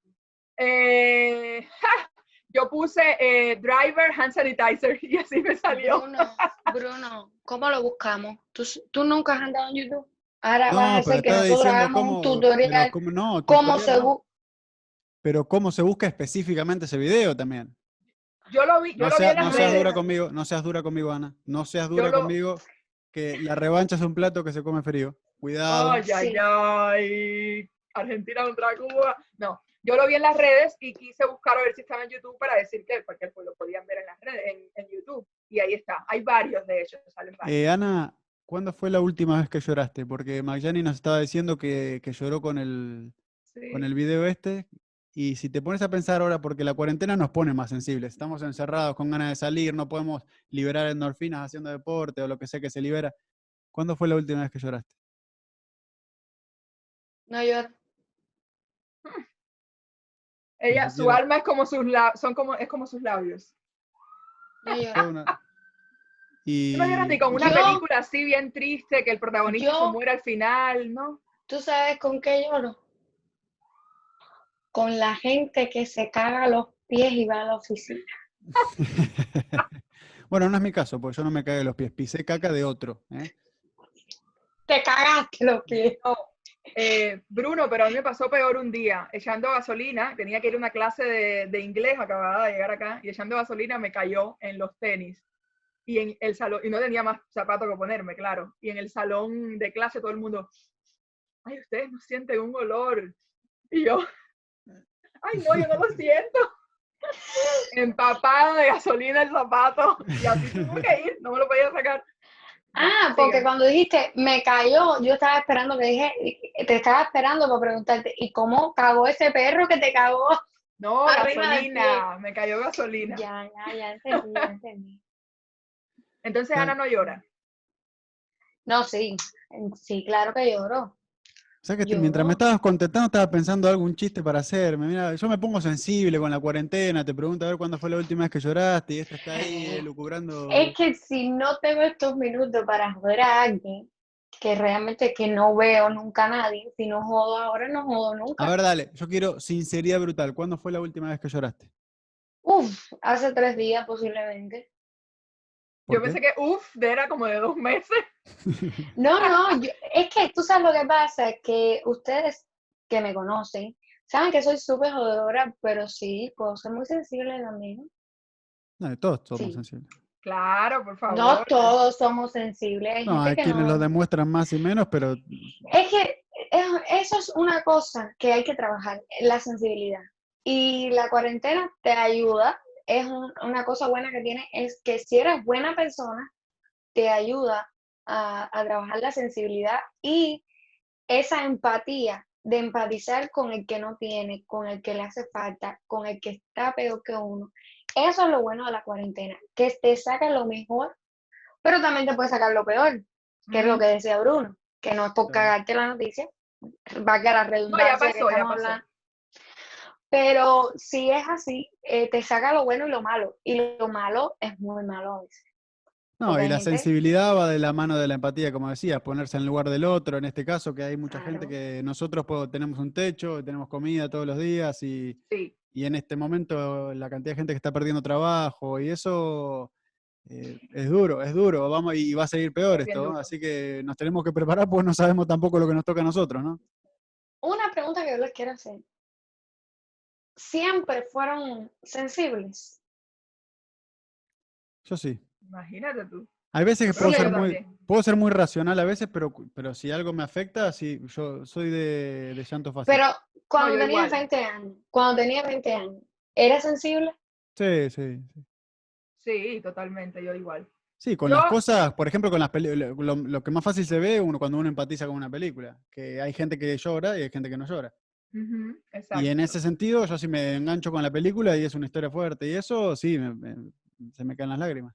eh, 0.58 1.68
¡ja! 1.82 2.12
yo 2.50 2.70
puse 2.70 3.02
eh, 3.20 3.56
driver 3.56 4.12
hand 4.16 4.32
sanitizer 4.34 5.00
y 5.04 5.18
así 5.18 5.42
me 5.42 5.56
salió. 5.56 6.02
Bruno, 6.02 6.36
Bruno, 6.74 7.34
¿cómo 7.44 7.70
lo 7.70 7.82
buscamos? 7.82 8.38
¿Tú, 8.52 8.64
tú 8.92 9.04
nunca 9.04 9.34
has 9.34 9.42
andado 9.42 9.70
en 9.70 9.76
YouTube? 9.84 10.08
Ahora 10.42 10.72
No, 10.72 10.78
vas 10.78 10.86
a 10.86 11.02
pero 11.04 11.10
hacer 11.10 11.22
que 11.24 11.30
nosotros 11.32 11.66
hagamos 11.66 12.02
cómo, 12.02 12.16
un 12.18 12.22
pero 12.22 12.34
tutorial, 12.36 12.92
cómo, 12.92 13.12
no, 13.12 13.46
cómo 13.46 13.74
tutorial 13.78 13.80
se 13.82 13.92
no, 14.00 14.04
busca. 14.04 14.26
pero 15.22 15.48
cómo 15.48 15.72
se 15.72 15.82
busca 15.82 16.08
específicamente 16.08 16.86
ese 16.86 16.98
video 16.98 17.36
también. 17.36 17.76
Yo 18.52 18.66
lo 18.66 18.82
vi, 18.82 18.94
yo 18.96 19.06
No, 19.06 19.10
lo 19.10 19.18
vi 19.18 19.26
en 19.26 19.36
las 19.36 19.46
no 19.46 19.52
seas 19.52 19.70
redes. 19.72 19.80
dura 19.84 19.94
conmigo, 19.94 20.30
no 20.32 20.46
seas 20.46 20.64
dura 20.64 20.84
conmigo, 20.84 21.12
Ana. 21.12 21.36
No 21.46 21.66
seas 21.66 21.90
dura 21.90 22.10
lo- 22.10 22.22
conmigo, 22.22 22.60
que 23.12 23.38
la 23.40 23.56
revancha 23.56 23.96
es 23.96 24.02
un 24.02 24.14
plato 24.14 24.44
que 24.44 24.54
se 24.54 24.64
come 24.64 24.82
frío. 24.82 25.16
Cuidado. 25.40 25.92
Ay, 25.92 26.04
ay, 26.14 26.30
Sí. 26.30 26.36
ay. 26.38 27.70
Argentina 27.94 28.44
contra 28.44 28.68
Cuba. 28.78 29.16
No, 29.38 29.62
yo 29.84 29.96
lo 29.96 30.06
vi 30.08 30.16
en 30.16 30.22
las 30.22 30.38
redes 30.38 30.76
y 30.80 30.94
quise 30.94 31.26
buscar 31.26 31.58
a 31.58 31.64
ver 31.64 31.74
si 31.74 31.82
estaba 31.82 32.04
en 32.04 32.10
YouTube 32.10 32.38
para 32.38 32.56
decir 32.56 32.86
que, 32.86 33.02
porque 33.06 33.28
pues, 33.30 33.46
lo 33.46 33.54
podían 33.56 33.86
ver 33.86 34.00
en 34.00 34.06
las 34.06 34.20
redes, 34.22 34.42
en, 34.76 34.84
en 34.86 34.88
YouTube. 34.92 35.26
Y 35.50 35.60
ahí 35.60 35.74
está. 35.74 36.06
Hay 36.08 36.22
varios, 36.22 36.66
de 36.68 36.82
hecho, 36.82 36.98
salen 37.10 37.36
varios. 37.38 37.56
Eh, 37.58 37.68
Ana, 37.70 38.14
¿cuándo 38.46 38.74
fue 38.74 38.90
la 38.90 39.00
última 39.00 39.40
vez 39.40 39.50
que 39.50 39.60
lloraste? 39.60 40.06
Porque 40.06 40.44
Magyani 40.44 40.84
nos 40.84 40.96
estaba 40.96 41.20
diciendo 41.20 41.58
que, 41.58 42.00
que 42.04 42.12
lloró 42.12 42.42
con 42.42 42.58
el, 42.58 43.12
Sí. 43.54 43.72
con 43.72 43.84
el 43.84 43.94
video 43.96 44.26
este. 44.28 44.68
Y 45.14 45.36
si 45.36 45.50
te 45.50 45.62
pones 45.62 45.82
a 45.82 45.90
pensar 45.90 46.22
ahora, 46.22 46.40
porque 46.40 46.64
la 46.64 46.74
cuarentena 46.74 47.18
nos 47.18 47.32
pone 47.32 47.54
más 47.54 47.70
sensibles, 47.72 48.14
estamos 48.14 48.42
encerrados 48.44 48.96
con 48.96 49.10
ganas 49.10 49.30
de 49.30 49.36
salir, 49.36 49.74
no 49.74 49.90
podemos 49.90 50.22
liberar 50.50 50.88
endorfinas 50.88 51.46
haciendo 51.46 51.70
deporte 51.72 52.22
o 52.22 52.28
lo 52.28 52.38
que 52.38 52.48
sea 52.48 52.60
que 52.60 52.70
se 52.70 52.80
libera. 52.82 53.14
¿Cuándo 53.72 53.96
fue 53.96 54.08
la 54.08 54.16
última 54.16 54.42
vez 54.42 54.52
que 54.52 54.60
lloraste? 54.60 54.96
No, 57.28 57.44
yo, 57.44 57.64
Ella, 60.60 60.90
su 60.90 61.10
alma 61.10 61.38
es 61.38 61.44
como 61.44 61.66
sus 61.66 61.86
la- 61.86 62.14
son 62.16 62.34
como, 62.34 62.54
es 62.56 62.68
como 62.68 62.86
sus 62.86 63.02
labios. 63.02 63.56
no 64.66 65.26
Y... 66.46 66.76
No 66.78 66.86
lloras 66.86 67.08
ni 67.08 67.20
con 67.20 67.34
una 67.36 67.50
Yo- 67.50 67.56
película 67.56 67.98
así 68.00 68.24
bien 68.24 68.52
triste, 68.52 69.04
que 69.04 69.12
el 69.12 69.20
protagonista 69.20 69.72
Yo- 69.72 69.86
se 69.88 69.92
muere 69.92 70.12
al 70.12 70.22
final, 70.22 70.94
¿no? 70.94 71.22
¿Tú 71.46 71.60
sabes 71.60 71.98
con 72.00 72.20
qué 72.22 72.44
lloro? 72.50 72.78
Con 74.72 75.00
la 75.00 75.16
gente 75.16 75.70
que 75.70 75.86
se 75.86 76.12
caga 76.12 76.48
los 76.48 76.68
pies 76.88 77.12
y 77.12 77.26
va 77.26 77.42
a 77.42 77.46
la 77.46 77.56
oficina. 77.56 78.02
bueno, 80.30 80.50
no 80.50 80.58
es 80.58 80.64
mi 80.64 80.72
caso, 80.72 81.00
porque 81.00 81.18
yo 81.18 81.24
no 81.24 81.32
me 81.32 81.44
cagué 81.44 81.64
los 81.64 81.76
pies, 81.76 81.92
pisé 81.92 82.24
caca 82.24 82.52
de 82.52 82.64
otro. 82.64 83.04
¿eh? 83.12 83.32
Te 84.66 84.84
cagaste 84.84 85.46
los 85.46 85.64
pies. 85.64 85.98
No, 86.04 86.16
eh, 86.76 87.22
Bruno, 87.28 87.70
pero 87.70 87.86
a 87.86 87.88
mí 87.90 87.96
me 87.96 88.04
pasó 88.04 88.30
peor 88.30 88.58
un 88.58 88.72
día, 88.72 89.10
echando 89.12 89.52
gasolina, 89.52 90.16
tenía 90.16 90.40
que 90.40 90.48
ir 90.48 90.54
a 90.54 90.58
una 90.58 90.70
clase 90.70 91.04
de, 91.04 91.48
de 91.48 91.60
inglés, 91.60 91.98
acababa 92.00 92.48
de 92.48 92.54
llegar 92.54 92.72
acá, 92.72 93.00
y 93.04 93.10
echando 93.10 93.36
gasolina 93.36 93.78
me 93.78 93.92
cayó 93.92 94.38
en 94.40 94.58
los 94.58 94.78
tenis. 94.78 95.18
Y 95.86 95.98
en 95.98 96.18
el 96.20 96.36
salón, 96.36 96.62
y 96.64 96.70
no 96.70 96.80
tenía 96.80 97.02
más 97.02 97.20
zapato 97.34 97.68
que 97.68 97.76
ponerme, 97.76 98.16
claro. 98.16 98.56
Y 98.62 98.70
en 98.70 98.78
el 98.78 98.92
salón 98.92 99.58
de 99.58 99.74
clase 99.74 100.00
todo 100.00 100.12
el 100.12 100.18
mundo, 100.18 100.48
ay, 101.46 101.60
ustedes 101.60 101.92
no 101.92 102.00
sienten 102.00 102.40
un 102.40 102.56
olor. 102.56 103.16
Y 103.72 103.86
yo, 103.86 104.00
ay, 105.22 105.40
no, 105.40 105.56
yo 105.56 105.68
no 105.68 105.86
lo 105.86 105.90
siento. 105.96 106.40
Empapado 107.74 108.56
de 108.56 108.68
gasolina 108.68 109.24
el 109.24 109.32
zapato. 109.32 109.98
Y 110.08 110.26
así 110.26 110.66
tuve 110.66 110.82
que 110.82 111.02
ir, 111.02 111.18
no 111.22 111.32
me 111.32 111.40
lo 111.40 111.48
podía 111.48 111.72
sacar. 111.72 112.04
Ah, 112.74 113.14
porque 113.16 113.38
Sigue. 113.38 113.44
cuando 113.44 113.66
dijiste 113.66 114.12
me 114.16 114.44
cayó, 114.44 115.02
yo 115.02 115.14
estaba 115.14 115.40
esperando 115.40 115.78
que 115.78 115.86
dije, 115.86 116.14
te 116.68 116.76
estaba 116.76 117.04
esperando 117.04 117.48
para 117.48 117.60
preguntarte, 117.60 118.14
¿y 118.18 118.32
cómo 118.32 118.74
cagó 118.76 119.08
ese 119.08 119.32
perro 119.32 119.68
que 119.68 119.78
te 119.78 119.92
cagó? 119.92 120.28
No, 120.78 121.06
gasolina, 121.06 122.18
me 122.20 122.34
cayó 122.34 122.60
gasolina. 122.60 123.16
Ya, 123.18 123.50
ya, 123.54 123.76
ya 123.76 123.92
entendí, 123.92 124.34
ya 124.34 124.44
entendí. 124.44 125.02
Entonces. 126.24 126.56
Ana 126.56 126.76
no 126.76 126.86
llora. 126.86 127.24
No, 128.66 128.84
sí, 128.84 129.18
sí, 129.76 130.06
claro 130.06 130.34
que 130.34 130.52
lloro. 130.52 130.99
O 131.62 131.66
sea 131.66 131.76
que 131.76 131.86
te- 131.86 131.96
Yo- 131.96 132.00
mientras 132.00 132.26
me 132.26 132.32
estabas 132.32 132.60
contestando, 132.62 133.08
estaba 133.08 133.30
pensando 133.30 133.68
algún 133.68 133.94
chiste 133.96 134.24
para 134.24 134.40
hacerme. 134.40 134.88
Mira, 134.88 135.14
yo 135.16 135.28
me 135.28 135.38
pongo 135.38 135.60
sensible 135.60 136.18
con 136.18 136.32
la 136.32 136.40
cuarentena, 136.40 137.04
te 137.04 137.14
pregunto 137.14 137.46
a 137.46 137.50
ver 137.50 137.58
cuándo 137.58 137.78
fue 137.78 137.90
la 137.90 137.98
última 137.98 138.22
vez 138.24 138.32
que 138.32 138.40
lloraste 138.40 138.94
y 138.96 139.00
esta 139.00 139.16
está 139.16 139.36
ahí 139.36 139.82
lucubrando. 139.84 140.50
Es 140.52 140.74
que 140.76 140.94
si 140.94 141.30
no 141.30 141.58
tengo 141.62 141.82
estos 141.82 142.16
minutos 142.16 142.64
para 142.66 142.94
joder 142.94 143.22
a 143.22 143.42
alguien, 143.44 143.92
que 144.40 144.56
realmente 144.56 145.14
que 145.14 145.28
no 145.28 145.54
veo 145.54 145.90
nunca 145.90 146.26
a 146.26 146.30
nadie, 146.30 146.72
si 146.78 146.88
no 146.88 147.04
jodo 147.06 147.38
ahora, 147.38 147.68
no 147.68 147.84
jodo 147.84 148.16
nunca. 148.16 148.46
A 148.46 148.50
ver, 148.50 148.62
dale, 148.62 148.90
yo 148.94 149.08
quiero 149.10 149.40
sinceridad 149.42 150.00
brutal. 150.00 150.34
¿Cuándo 150.34 150.58
fue 150.58 150.72
la 150.72 150.80
última 150.80 151.10
vez 151.10 151.20
que 151.20 151.28
lloraste? 151.28 151.70
Uf, 152.42 152.94
hace 153.02 153.34
tres 153.34 153.58
días 153.58 153.86
posiblemente. 153.86 154.72
¿Por 155.90 155.98
Yo 155.98 156.02
qué? 156.04 156.12
pensé 156.12 156.22
que 156.22 156.34
uff, 156.40 156.76
era 156.80 157.10
como 157.10 157.26
de 157.26 157.40
dos 157.40 157.56
meses. 157.58 157.98
No, 158.96 159.20
no, 159.20 159.60
yo- 159.60 159.72
es 159.94 160.10
que 160.14 160.30
tú 160.36 160.44
sabes 160.44 160.64
lo 160.64 160.72
que 160.80 160.86
pasa, 160.86 161.34
que 161.44 161.82
ustedes 161.86 162.46
que 162.88 163.02
me 163.02 163.12
conocen, 163.14 163.76
saben 164.06 164.32
que 164.32 164.44
soy 164.44 164.58
súper 164.60 164.94
jodedora, 164.94 165.52
pero 165.62 165.88
sí, 165.88 166.32
puedo 166.38 166.56
ser 166.58 166.72
muy 166.74 166.86
sensible 166.86 167.42
también. 167.42 167.90
No, 168.78 168.96
todos 169.00 169.22
somos 169.26 169.48
Sí. 169.48 169.54
sensibles. 169.54 169.90
Claro, 170.22 170.84
por 170.84 170.98
favor. 171.00 171.18
No 171.18 171.44
todos 171.48 171.98
somos 171.98 172.34
sensibles, 172.34 172.94
hay 172.98 173.06
No, 173.06 173.22
hay 173.24 173.36
que 173.36 173.44
quienes 173.44 173.64
no. 173.64 173.70
lo 173.70 173.78
demuestran 173.80 174.30
más 174.30 174.54
y 174.54 174.60
menos, 174.60 174.88
pero 174.92 175.14
Es 175.14 175.88
que 175.90 176.24
es- 176.52 176.82
eso 177.02 177.18
es 177.18 177.32
una 177.36 177.64
cosa 177.64 178.14
que 178.20 178.32
hay 178.32 178.44
que 178.44 178.54
trabajar, 178.54 179.02
la 179.22 179.40
sensibilidad. 179.40 180.02
Y 180.44 180.90
la 180.92 181.10
cuarentena 181.10 181.72
te 181.82 181.92
ayuda, 181.92 182.62
es 182.90 183.06
un- 183.06 183.32
una 183.44 183.64
cosa 183.66 183.88
buena 183.88 184.10
que 184.12 184.22
tiene, 184.22 184.48
es 184.52 184.82
que 184.84 184.98
si 185.00 185.20
eres 185.20 185.46
buena 185.46 185.76
persona, 185.76 186.28
te 186.94 187.08
ayuda 187.10 187.70
a, 188.08 188.50
a 188.52 188.64
trabajar 188.66 188.98
la 189.00 189.12
sensibilidad 189.12 189.80
y 190.02 190.44
esa 191.08 191.46
empatía 191.46 192.26
de 192.44 192.58
empatizar 192.58 193.30
con 193.30 193.52
el 193.54 193.68
que 193.68 193.78
no 193.80 193.96
tiene, 193.98 194.44
con 194.48 194.68
el 194.68 194.82
que 194.82 194.96
le 194.96 195.04
hace 195.04 195.26
falta, 195.32 195.80
con 195.86 196.08
el 196.08 196.20
que 196.20 196.32
está 196.32 196.74
peor 196.74 197.02
que 197.04 197.16
uno. 197.16 197.52
Eso 197.96 198.24
es 198.24 198.30
lo 198.30 198.42
bueno 198.42 198.66
de 198.66 198.72
la 198.72 198.84
cuarentena, 198.84 199.38
que 199.54 199.72
te 199.82 199.96
saca 199.96 200.30
lo 200.32 200.46
mejor, 200.46 200.96
pero 201.62 201.82
también 201.82 202.08
te 202.08 202.16
puede 202.16 202.30
sacar 202.30 202.52
lo 202.54 202.66
peor 202.66 203.04
que 203.52 203.60
es 203.60 203.66
lo 203.66 203.78
que 203.80 203.86
decía 203.86 204.20
Bruno, 204.20 204.56
que 204.82 204.94
no 204.94 205.06
es 205.08 205.14
por 205.14 205.32
cagarte 205.32 205.74
la 205.76 205.88
noticia, 205.88 206.28
valga 207.02 207.34
la 207.34 207.44
redundancia 207.44 207.98
que 207.98 208.20
pasó, 208.20 208.30
ya 208.30 208.36
estamos 208.38 208.56
pasó. 208.56 208.66
hablando. 208.68 208.86
Pero 210.10 210.72
si 210.76 211.12
es 211.12 211.24
así, 211.30 211.70
eh, 211.84 212.10
te 212.10 212.22
saca 212.24 212.54
lo 212.54 212.66
bueno 212.66 212.88
y 212.88 212.90
lo 212.92 213.02
malo, 213.02 213.38
y 213.44 213.56
lo 213.78 213.88
malo 213.88 214.36
es 214.40 214.60
muy 214.60 214.84
malo 214.84 215.14
a 215.14 215.22
veces. 215.22 215.44
no, 216.20 216.30
Porque 216.30 216.46
y 216.46 216.50
la 216.50 216.56
gente- 216.58 216.72
sensibilidad 216.72 217.36
va 217.36 217.48
de 217.48 217.60
la 217.60 217.72
mano 217.74 217.96
de 217.98 218.08
la 218.08 218.16
empatía, 218.16 218.52
como 218.52 218.70
decías, 218.70 219.02
ponerse 219.02 219.38
en 219.38 219.46
lugar 219.46 219.70
del 219.70 219.86
otro, 219.86 220.18
en 220.18 220.26
este 220.26 220.44
caso 220.44 220.74
que 220.76 220.84
hay 220.84 220.98
mucha 220.98 221.22
gente 221.22 221.48
que 221.48 221.82
nosotros 221.84 222.26
pues, 222.26 222.50
tenemos 222.52 222.78
un 222.80 222.92
techo, 222.92 223.44
tenemos 223.44 223.68
comida 223.70 224.10
todos 224.10 224.26
los 224.26 224.38
días 224.38 224.82
y, 224.84 225.18
Sí. 225.30 225.56
y 225.74 225.86
en 225.86 225.96
este 225.96 226.16
momento 226.16 226.94
la 226.94 227.10
cantidad 227.10 227.34
de 227.34 227.40
gente 227.40 227.54
que 227.54 227.58
está 227.58 227.72
perdiendo 227.72 228.02
trabajo 228.02 228.80
y 228.80 228.90
eso 228.90 229.72
eh, 230.30 230.60
es 230.74 230.90
duro, 230.90 231.22
es 231.24 231.34
duro, 231.34 231.70
vamos 231.70 231.96
y 231.96 232.14
va 232.14 232.24
a 232.26 232.28
seguir 232.28 232.52
peor 232.52 232.78
bien 232.78 232.90
esto, 232.90 233.04
duro. 233.06 233.18
así 233.20 233.40
que 233.40 233.82
nos 233.86 233.96
tenemos 233.96 234.24
que 234.24 234.34
preparar 234.34 234.68
porque 234.70 234.84
no 234.86 234.94
sabemos 234.94 235.26
tampoco 235.26 235.58
lo 235.60 235.68
que 235.68 235.74
nos 235.74 235.86
toca 235.86 236.02
a 236.02 236.04
nosotros, 236.04 236.44
¿no? 236.44 236.60
Una 237.42 237.72
pregunta 237.72 238.04
que 238.04 238.12
yo 238.12 238.18
les 238.18 238.32
quiero 238.34 238.52
hacer. 238.52 238.80
¿Siempre 240.40 241.04
fueron 241.12 241.70
sensibles? 241.84 242.82
Yo 244.86 244.96
sí. 244.96 245.22
Imagínate 245.42 246.06
tú. 246.06 246.26
Hay 246.54 246.64
veces 246.64 246.88
que 246.88 246.98
puedo 246.98 247.12
ser 247.12 247.30
muy, 247.30 247.68
puedo 247.86 248.02
ser 248.02 248.16
muy 248.16 248.32
racional 248.32 248.80
a 248.80 248.86
veces, 248.86 249.10
pero, 249.12 249.34
pero 249.54 249.74
si 249.74 249.92
algo 249.92 250.14
me 250.14 250.24
afecta, 250.24 250.72
sí, 250.72 251.02
yo 251.08 251.46
soy 251.46 251.70
de, 251.70 252.34
de 252.34 252.44
llanto 252.46 252.72
fácil. 252.72 252.94
Pero 252.94 253.08
cuando 253.50 253.74
tenías 253.74 253.90
igual. 253.90 254.10
20 254.12 254.36
años, 254.38 254.74
cuando 254.90 255.22
tenías 255.22 255.46
20 255.46 255.74
años, 255.74 256.04
¿eras 256.34 256.64
sensible? 256.64 257.14
Sí, 257.56 257.90
sí, 257.90 258.24
sí. 258.34 258.46
Sí, 259.20 259.62
totalmente, 259.62 260.24
yo 260.24 260.34
igual. 260.34 260.66
Sí, 260.98 261.18
con 261.18 261.32
las 261.32 261.48
cosas, 261.48 261.94
por 261.94 262.08
ejemplo, 262.08 262.32
con 262.32 262.40
las 262.40 262.50
películas, 262.50 262.96
lo, 262.98 263.16
lo 263.16 263.44
que 263.44 263.52
más 263.52 263.64
fácil 263.64 263.86
se 263.86 264.00
ve 264.00 264.22
uno 264.22 264.40
cuando 264.40 264.58
uno 264.58 264.70
empatiza 264.70 265.06
con 265.06 265.18
una 265.18 265.30
película, 265.30 265.78
que 265.92 266.22
hay 266.22 266.32
gente 266.32 266.58
que 266.58 266.78
llora 266.78 267.20
y 267.20 267.24
hay 267.24 267.30
gente 267.30 267.50
que 267.50 267.58
no 267.58 267.68
llora. 267.68 267.94
Ujú, 268.34 268.78
Exacto. 268.92 269.24
Y 269.24 269.28
en 269.30 269.40
ese 269.40 269.60
sentido, 269.60 270.06
yo 270.06 270.18
sí 270.18 270.28
me 270.28 270.56
engancho 270.56 270.92
con 270.92 271.02
la 271.02 271.10
película 271.12 271.58
y 271.58 271.66
es 271.66 271.74
una 271.76 271.88
historia 271.88 272.12
fuerte, 272.12 272.48
y 272.48 272.54
eso 272.56 272.96
sí, 272.96 273.18
me- 273.18 273.34
me- 273.34 273.72
se 274.14 274.24
me 274.24 274.36
caen 274.36 274.50
las 274.52 274.60
lágrimas. 274.60 274.94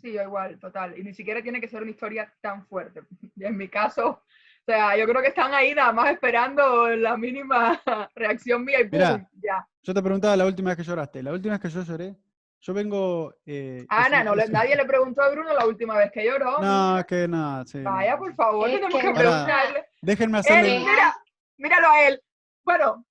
Sí, 0.00 0.12
yo 0.12 0.22
igual, 0.22 0.58
total. 0.58 0.98
Y 0.98 1.02
ni 1.02 1.14
siquiera 1.14 1.42
tiene 1.42 1.60
que 1.60 1.68
ser 1.68 1.82
una 1.82 1.90
historia 1.90 2.32
tan 2.40 2.66
fuerte. 2.66 3.00
Y 3.36 3.44
en 3.44 3.56
mi 3.56 3.68
caso, 3.68 4.08
o 4.08 4.22
sea, 4.66 4.96
yo 4.96 5.06
creo 5.06 5.22
que 5.22 5.28
están 5.28 5.52
ahí 5.54 5.74
nada 5.74 5.92
más 5.92 6.10
esperando 6.12 6.88
la 6.90 7.16
mínima 7.16 7.80
reacción 8.14 8.64
mía 8.64 8.80
y 8.80 8.84
¡pum! 8.84 8.98
Mirá, 8.98 9.28
ya. 9.42 9.66
Yo 9.82 9.92
te 9.94 10.02
preguntaba 10.02 10.36
la 10.36 10.46
última 10.46 10.70
vez 10.70 10.76
que 10.78 10.84
lloraste. 10.84 11.22
La 11.22 11.32
última 11.32 11.54
vez 11.58 11.60
que 11.62 11.68
yo 11.70 11.82
lloré, 11.82 12.16
yo 12.60 12.72
vengo... 12.74 13.34
eh, 13.44 13.84
Ana, 13.88 14.06
una- 14.20 14.24
no 14.24 14.34
le- 14.36 14.48
nadie 14.48 14.76
le 14.76 14.84
preguntó 14.86 15.22
a 15.22 15.30
Bruno 15.30 15.52
la 15.52 15.66
última 15.66 15.96
vez 15.98 16.10
que 16.12 16.24
lloró. 16.24 16.60
No, 16.60 16.98
es 16.98 17.04
que 17.06 17.28
no, 17.28 17.64
sí. 17.66 17.82
Vaya, 17.82 18.16
por 18.18 18.34
favor, 18.34 18.70
tenemos 18.70 19.00
que 19.00 19.06
que 19.08 19.14
preguntarle. 19.14 19.84
Déjenme 20.00 20.38
Él, 20.38 20.40
hacerle... 20.40 20.70
Deja- 20.70 20.90
mira, 20.90 21.14
míralo 21.58 21.88
a 21.88 22.08
él. 22.08 22.20
Bueno, 22.64 23.04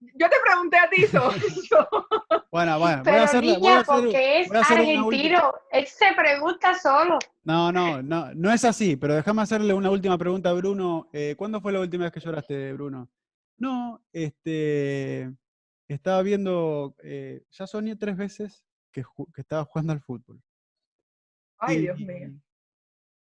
yo 0.00 0.28
te 0.28 0.36
pregunté 0.44 0.76
a 0.78 0.88
ti, 0.90 1.06
so- 1.06 1.30
so- 1.68 2.06
Bueno, 2.50 2.78
bueno, 2.78 2.96
voy 2.98 3.04
Pero 3.04 3.18
a 3.18 3.22
hacerle... 3.24 3.58
voy 3.58 3.68
a 3.68 3.70
niña, 3.70 3.80
hacer- 3.80 3.86
porque 4.02 4.40
es 4.40 4.48
voy 4.48 4.56
a 4.56 4.60
hacer 4.60 4.80
una 4.80 5.04
última- 5.04 5.38
argentino, 5.38 5.54
él 5.70 5.86
se 5.86 6.06
pregunta 6.16 6.74
solo. 6.74 7.18
No, 7.44 7.72
no, 7.72 8.02
no, 8.02 8.34
no 8.34 8.52
es 8.52 8.64
así, 8.64 8.96
pero 8.96 9.14
déjame 9.14 9.42
hacerle 9.42 9.74
una 9.74 9.90
última 9.90 10.16
pregunta 10.18 10.50
a 10.50 10.54
Bruno. 10.54 11.08
Eh, 11.12 11.34
¿Cuándo 11.36 11.60
fue 11.60 11.72
la 11.72 11.80
última 11.80 12.04
vez 12.04 12.12
que 12.12 12.20
lloraste, 12.20 12.72
Bruno? 12.72 13.10
No, 13.58 14.02
este, 14.12 15.32
estaba 15.88 16.22
viendo, 16.22 16.96
eh, 17.02 17.44
ya 17.50 17.66
soñé 17.66 17.96
tres 17.96 18.16
veces 18.16 18.64
que, 18.90 19.04
estaba 19.36 19.64
jugando 19.64 19.92
al 19.92 20.00
fútbol. 20.00 20.40
Ay, 21.58 21.76
y, 21.76 21.80
Dios 21.82 21.98
mío. 22.00 22.30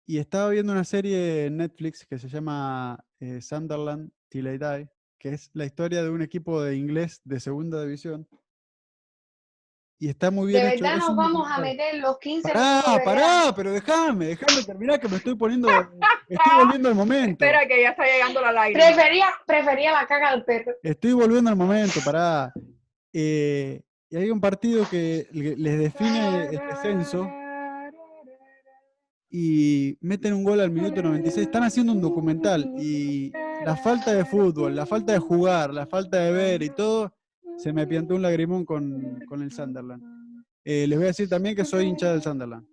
Y 0.08 0.17
estaba 0.17 0.49
viendo 0.49 0.71
una 0.71 0.84
serie 0.86 1.45
en 1.47 1.58
Netflix 1.58 2.06
que 2.06 2.17
se 2.17 2.30
llama 2.30 3.04
eh, 3.19 3.41
Sunderland 3.41 4.12
Till 4.29 4.47
I 4.47 4.57
Die, 4.57 4.89
que 5.17 5.33
es 5.33 5.49
la 5.53 5.65
historia 5.65 6.03
de 6.03 6.09
un 6.09 6.21
equipo 6.21 6.61
de 6.61 6.75
inglés 6.77 7.21
de 7.23 7.39
segunda 7.39 7.83
división. 7.83 8.27
Y 10.01 10.07
está 10.07 10.31
muy 10.31 10.47
bien 10.47 10.63
De 10.63 10.69
verdad 10.77 10.95
nos 10.97 11.13
vamos 11.13 11.45
a 11.51 11.59
meter 11.59 11.95
los 11.97 12.17
15 12.19 12.47
Pará, 12.53 12.83
minutos 12.87 13.01
pará, 13.03 13.53
pero 13.53 13.71
déjame, 13.73 14.25
déjame 14.27 14.63
terminar 14.63 14.97
que 15.01 15.09
me 15.09 15.17
estoy 15.17 15.35
poniendo, 15.35 15.67
estoy 16.29 16.55
volviendo 16.57 16.87
al 16.87 16.95
momento. 17.03 17.43
Espera 17.43 17.67
que 17.67 17.81
ya 17.81 17.89
está 17.89 18.05
llegando 18.05 18.39
la 18.39 18.53
lágrima. 18.53 18.79
Prefería, 18.79 19.25
prefería 19.45 19.91
la 19.91 20.07
caga 20.07 20.31
del 20.31 20.45
perro. 20.45 20.71
Estoy 20.83 21.11
volviendo 21.11 21.49
al 21.49 21.57
momento, 21.57 21.99
pará. 22.05 22.53
Eh, 23.11 23.81
y 24.09 24.15
hay 24.15 24.29
un 24.31 24.39
partido 24.39 24.87
que 24.89 25.27
le- 25.33 25.57
les 25.57 25.79
define 25.79 26.45
el 26.45 26.59
descenso 26.69 27.29
y 29.29 29.97
meten 30.01 30.33
un 30.33 30.43
gol 30.43 30.59
al 30.59 30.71
minuto 30.71 31.01
96. 31.01 31.45
Están 31.47 31.63
haciendo 31.63 31.93
un 31.93 32.01
documental 32.01 32.73
y 32.79 33.31
la 33.63 33.75
falta 33.75 34.13
de 34.13 34.25
fútbol, 34.25 34.75
la 34.75 34.85
falta 34.85 35.13
de 35.13 35.19
jugar, 35.19 35.73
la 35.73 35.85
falta 35.85 36.17
de 36.17 36.31
ver 36.31 36.63
y 36.63 36.69
todo, 36.69 37.13
se 37.57 37.71
me 37.73 37.85
piantó 37.85 38.15
un 38.15 38.21
lagrimón 38.21 38.65
con, 38.65 39.19
con 39.27 39.41
el 39.41 39.51
Sunderland. 39.51 40.03
Eh, 40.63 40.87
les 40.87 40.97
voy 40.97 41.05
a 41.05 41.09
decir 41.09 41.29
también 41.29 41.55
que 41.55 41.65
soy 41.65 41.85
hincha 41.85 42.11
del 42.11 42.21
Sunderland. 42.21 42.65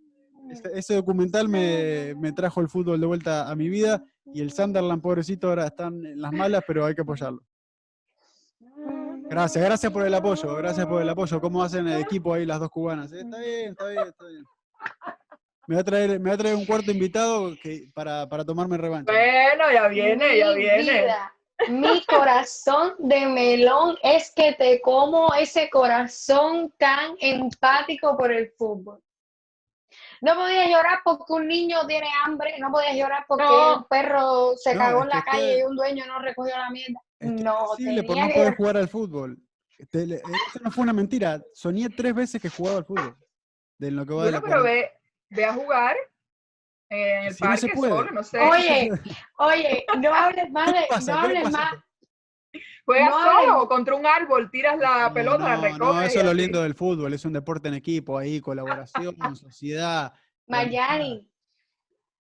Ese, 0.51 0.71
ese 0.75 0.95
documental 0.95 1.49
me, 1.49 2.15
me 2.21 2.33
trajo 2.33 2.61
el 2.61 2.69
fútbol 2.69 3.01
de 3.01 3.07
vuelta 3.07 3.51
a 3.51 3.57
mi 3.57 3.69
vida 3.69 4.03
y 4.33 4.41
el 4.41 4.53
Sunderland, 4.53 5.03
pobrecito, 5.03 5.49
ahora 5.49 5.67
están 5.67 6.05
en 6.05 6.21
las 6.21 6.33
malas, 6.33 6.63
pero 6.67 6.87
hay 6.87 6.95
que 6.95 7.03
apoyarlo. 7.03 7.43
Gracias, 9.29 9.65
gracias 9.65 9.93
por 9.93 10.07
el 10.07 10.15
apoyo, 10.15 10.55
gracias 10.55 10.87
por 10.87 11.03
el 11.03 11.09
apoyo. 11.09 11.41
¿Cómo 11.41 11.63
hacen 11.63 11.89
el 11.89 12.01
equipo 12.01 12.33
ahí 12.33 12.47
las 12.47 12.61
dos 12.61 12.71
cubanas? 12.71 13.13
Eh, 13.13 13.21
Está 13.21 13.39
bien, 13.39 13.71
está 13.71 13.89
bien, 13.89 14.07
está 14.07 14.27
bien. 14.27 14.45
Me 15.69 15.75
va 15.75 15.81
a 15.81 15.85
traer, 15.85 16.21
me 16.21 16.31
va 16.31 16.35
a 16.35 16.39
traer 16.39 16.55
un 16.55 16.65
cuarto 16.65 16.91
invitado 16.93 17.57
que, 17.61 17.89
para, 17.95 18.29
para 18.29 18.45
tomarme 18.45 18.77
revancha. 18.77 19.11
Bueno, 19.13 19.73
ya 19.73 19.89
viene, 19.89 20.39
ya 20.39 20.51
Mi 20.53 20.57
viene. 20.59 21.03
vida, 21.03 21.35
mi 21.69 22.05
corazón 22.05 22.95
de 22.99 23.27
melón 23.27 23.97
es 24.03 24.33
que 24.35 24.53
te 24.55 24.81
como 24.81 25.35
ese 25.35 25.69
corazón 25.71 26.73
tan 26.79 27.17
empático 27.21 28.17
por 28.17 28.31
el 28.31 28.53
fútbol. 28.57 29.03
No 30.21 30.35
podías 30.35 30.69
llorar 30.69 31.01
porque 31.05 31.33
un 31.33 31.47
niño 31.49 31.87
tiene 31.87 32.09
hambre, 32.25 32.55
no 32.59 32.71
podías 32.71 32.95
llorar 32.97 33.25
porque 33.29 33.45
No. 33.45 33.79
un 33.79 33.85
perro 33.85 34.57
se 34.57 34.75
No, 34.75 34.81
cagó 34.81 35.03
en 35.03 35.09
la 35.09 35.23
calle 35.23 35.43
usted- 35.47 35.59
y 35.59 35.63
un 35.63 35.77
dueño 35.77 36.07
no 36.07 36.19
recogió 36.21 36.57
la 36.57 36.71
mierda. 36.71 37.01
Es 37.19 37.33
que 37.33 37.43
No, 37.43 37.55
es 37.55 37.61
imposible 37.81 38.03
por 38.05 38.19
no 38.19 38.29
que 38.29 38.35
poder 38.35 38.57
jugar 38.57 38.77
al 38.77 38.89
fútbol. 38.89 39.39
Este, 39.79 40.05
Eso 40.05 40.61
no 40.63 40.71
fue 40.71 40.85
una 40.85 40.93
mentira. 40.93 41.41
Soñé 41.55 41.89
tres 41.91 42.15
veces 42.15 42.41
que 42.41 42.49
jugaba 42.49 42.79
al 42.79 42.85
fútbol. 42.85 43.17
De 43.79 43.91
lo 43.91 44.07
que 44.07 44.15
va 44.15 44.25
de 44.25 44.31
Bueno, 44.31 44.47
la 44.47 44.53
pero 44.53 44.63
ve, 44.63 44.91
ve 45.31 45.45
a 45.45 45.53
jugar. 45.55 45.97
en 46.89 47.25
el 47.25 47.35
Si 47.35 47.45
no 47.45 47.57
se 47.57 47.67
parque 47.69 47.77
puede. 47.79 47.93
solo, 47.93 48.11
no 48.13 48.23
sé. 48.23 48.41
Oye, 48.41 48.91
oye, 49.39 49.87
no 49.99 50.15
hables 50.15 50.51
más 50.51 50.73
de, 50.73 50.87
pasa? 50.89 51.15
no 51.15 51.21
¿Qué 51.23 51.29
le 51.29 51.39
hables 51.39 51.53
más. 51.53 51.75
Juegas 52.85 53.11
no 53.11 53.23
solo 53.25 53.63
o 53.63 53.69
contra 53.69 53.95
un 53.97 54.07
árbol, 54.07 54.49
tiras 54.51 54.79
la 54.79 55.09
No, 55.09 55.15
pelota, 55.15 55.45
la 55.45 55.57
no, 55.57 55.63
recoges. 55.63 55.79
no, 55.79 56.03
eso 56.03 56.19
es 56.21 56.25
lo 56.25 56.33
lindo 56.33 56.63
del 56.63 56.75
fútbol, 56.75 57.13
es 57.13 57.25
un 57.25 57.33
deporte 57.33 57.67
en 57.69 57.75
equipo, 57.75 58.17
ahí, 58.17 58.41
colaboración, 58.41 59.17
sociedad. 59.37 60.13
Mayani 60.47 61.29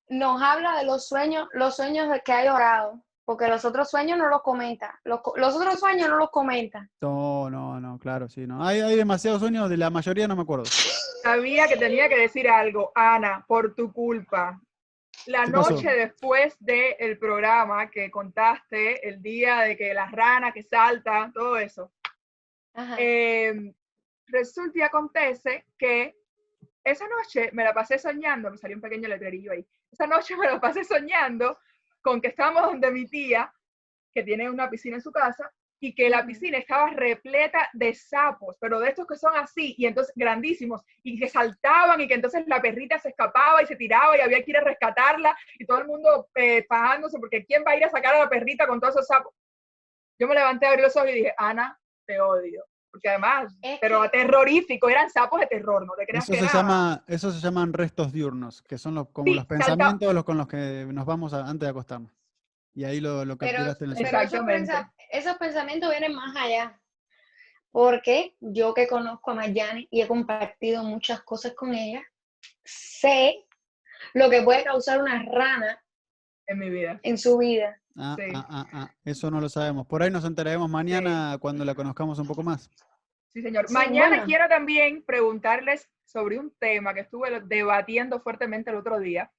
nos 0.08 0.42
habla 0.42 0.78
de 0.78 0.84
los 0.84 1.06
sueños, 1.06 1.48
los 1.52 1.76
sueños 1.76 2.10
de 2.10 2.20
que 2.22 2.32
ha 2.32 2.44
llorado, 2.44 3.00
porque 3.24 3.46
los 3.48 3.64
otros 3.64 3.88
sueños 3.88 4.18
no 4.18 4.28
los 4.28 4.42
comenta. 4.42 5.00
Los, 5.04 5.20
co- 5.20 5.34
los 5.36 5.54
otros 5.54 5.78
sueños 5.78 6.08
no 6.08 6.16
los 6.16 6.30
comenta. 6.30 6.88
No, 7.00 7.48
no, 7.48 7.80
no, 7.80 7.98
claro, 8.00 8.28
sí, 8.28 8.46
no. 8.46 8.64
Hay, 8.66 8.80
hay 8.80 8.96
demasiados 8.96 9.40
sueños, 9.40 9.70
de 9.70 9.76
la 9.76 9.90
mayoría 9.90 10.26
no 10.26 10.34
me 10.36 10.42
acuerdo. 10.42 10.64
Sabía 11.26 11.66
que 11.66 11.76
tenía 11.76 12.08
que 12.08 12.20
decir 12.20 12.48
algo, 12.48 12.92
Ana, 12.94 13.44
por 13.48 13.74
tu 13.74 13.92
culpa. 13.92 14.62
La 15.26 15.44
noche 15.44 15.90
después 15.90 16.56
del 16.60 17.18
programa 17.18 17.90
que 17.90 18.12
contaste, 18.12 19.08
el 19.08 19.20
día 19.20 19.62
de 19.62 19.76
que 19.76 19.92
las 19.92 20.12
ranas 20.12 20.54
que 20.54 20.62
saltan, 20.62 21.32
todo 21.32 21.58
eso, 21.58 21.92
eh, 22.96 23.74
resulta 24.28 24.78
y 24.78 24.82
acontece 24.82 25.66
que 25.76 26.16
esa 26.84 27.08
noche 27.08 27.50
me 27.52 27.64
la 27.64 27.74
pasé 27.74 27.98
soñando, 27.98 28.48
me 28.48 28.56
salió 28.56 28.76
un 28.76 28.82
pequeño 28.82 29.08
letrerillo 29.08 29.50
ahí, 29.50 29.66
esa 29.90 30.06
noche 30.06 30.36
me 30.36 30.46
la 30.46 30.60
pasé 30.60 30.84
soñando 30.84 31.58
con 32.02 32.20
que 32.20 32.28
estábamos 32.28 32.70
donde 32.70 32.92
mi 32.92 33.08
tía, 33.08 33.52
que 34.14 34.22
tiene 34.22 34.48
una 34.48 34.70
piscina 34.70 34.94
en 34.94 35.02
su 35.02 35.10
casa, 35.10 35.52
y 35.78 35.94
que 35.94 36.08
la 36.08 36.24
piscina 36.24 36.58
estaba 36.58 36.90
repleta 36.90 37.68
de 37.74 37.94
sapos, 37.94 38.56
pero 38.60 38.80
de 38.80 38.88
estos 38.88 39.06
que 39.06 39.16
son 39.16 39.36
así, 39.36 39.74
y 39.76 39.86
entonces 39.86 40.12
grandísimos, 40.16 40.82
y 41.02 41.18
que 41.18 41.28
saltaban, 41.28 42.00
y 42.00 42.08
que 42.08 42.14
entonces 42.14 42.44
la 42.46 42.60
perrita 42.62 42.98
se 42.98 43.10
escapaba 43.10 43.62
y 43.62 43.66
se 43.66 43.76
tiraba, 43.76 44.16
y 44.16 44.20
había 44.20 44.42
que 44.42 44.50
ir 44.52 44.56
a 44.56 44.64
rescatarla, 44.64 45.36
y 45.58 45.66
todo 45.66 45.78
el 45.78 45.86
mundo 45.86 46.28
eh, 46.34 46.64
fajándose, 46.68 47.18
porque 47.18 47.44
¿quién 47.44 47.62
va 47.66 47.72
a 47.72 47.76
ir 47.76 47.84
a 47.84 47.90
sacar 47.90 48.14
a 48.14 48.20
la 48.20 48.28
perrita 48.28 48.66
con 48.66 48.80
todos 48.80 48.94
esos 48.94 49.06
sapos? 49.06 49.34
Yo 50.18 50.26
me 50.26 50.34
levanté, 50.34 50.66
abrí 50.66 50.80
los 50.82 50.96
ojos 50.96 51.10
y 51.10 51.14
dije, 51.14 51.34
Ana, 51.36 51.78
te 52.06 52.20
odio. 52.20 52.64
Porque 52.90 53.10
además, 53.10 53.54
Es 53.60 53.78
pero 53.78 54.00
que- 54.04 54.08
terrorífico, 54.08 54.88
eran 54.88 55.10
sapos 55.10 55.38
de 55.40 55.46
terror, 55.46 55.84
no 55.84 55.92
te 55.92 56.06
creas 56.06 56.24
Eso 56.24 56.32
que 56.32 56.38
se, 56.38 56.44
nada. 56.46 56.58
llama, 56.58 57.04
eso 57.06 57.30
se 57.30 57.40
llaman 57.40 57.74
restos 57.74 58.10
diurnos, 58.10 58.62
que 58.62 58.78
son 58.78 58.94
los, 58.94 59.08
como 59.10 59.28
Sí, 59.28 59.34
los 59.34 59.44
pensamientos 59.44 60.14
los 60.14 60.24
con 60.24 60.38
los 60.38 60.48
que 60.48 60.86
nos 60.90 61.04
vamos 61.04 61.34
a- 61.34 61.40
antes 61.46 61.60
de 61.66 61.68
acostarnos. 61.68 62.10
Y 62.72 62.84
ahí 62.84 63.00
lo, 63.00 63.26
lo 63.26 63.36
Pero, 63.36 63.52
capturaste 63.52 63.84
en 63.84 63.90
el 63.90 63.96
pero 63.98 64.08
sueño. 64.08 64.22
Esos, 65.16 65.36
pensamientos 65.38 65.90
vienen 65.90 66.14
más 66.14 66.34
allá. 66.36 66.80
Porque 67.70 68.36
yo 68.40 68.72
que 68.72 68.88
conozco 68.88 69.30
a 69.30 69.34
Mayani 69.34 69.86
y 69.90 70.00
he 70.00 70.06
compartido 70.06 70.82
muchas 70.82 71.22
cosas 71.22 71.52
con 71.54 71.74
ella, 71.74 72.02
sé 72.64 73.44
lo 74.14 74.30
que 74.30 74.42
puede 74.42 74.64
causar 74.64 75.00
una 75.02 75.22
rana 75.24 75.82
en 76.46 76.58
mi 76.58 76.70
vida. 76.70 76.98
en 77.02 77.18
su 77.18 77.38
vida. 77.38 77.80
Ah, 77.96 78.16
Sí. 78.18 78.24
ah, 78.34 78.46
ah, 78.50 78.66
ah, 78.72 78.94
Eso 79.04 79.30
no 79.30 79.40
lo 79.40 79.48
sabemos. 79.48 79.86
Por 79.86 80.02
ahí 80.02 80.10
nos 80.10 80.24
enteraremos 80.24 80.70
mañana 80.70 81.36
cuando 81.40 81.64
la 81.64 81.74
conozcamos 81.74 82.18
un 82.18 82.26
poco 82.26 82.42
más. 82.42 82.70
Sí, 83.32 83.42
señor. 83.42 83.68
Sí, 83.68 83.74
Mañana 83.74 84.08
bueno. 84.08 84.24
quiero 84.24 84.48
también 84.48 85.02
preguntarles 85.04 85.90
sobre 86.04 86.38
un 86.38 86.50
tema 86.58 86.94
que 86.94 87.00
estuve 87.00 87.40
debatiendo 87.40 88.20
fuertemente 88.20 88.70
el 88.70 88.76
otro 88.76 88.98
día. 88.98 89.30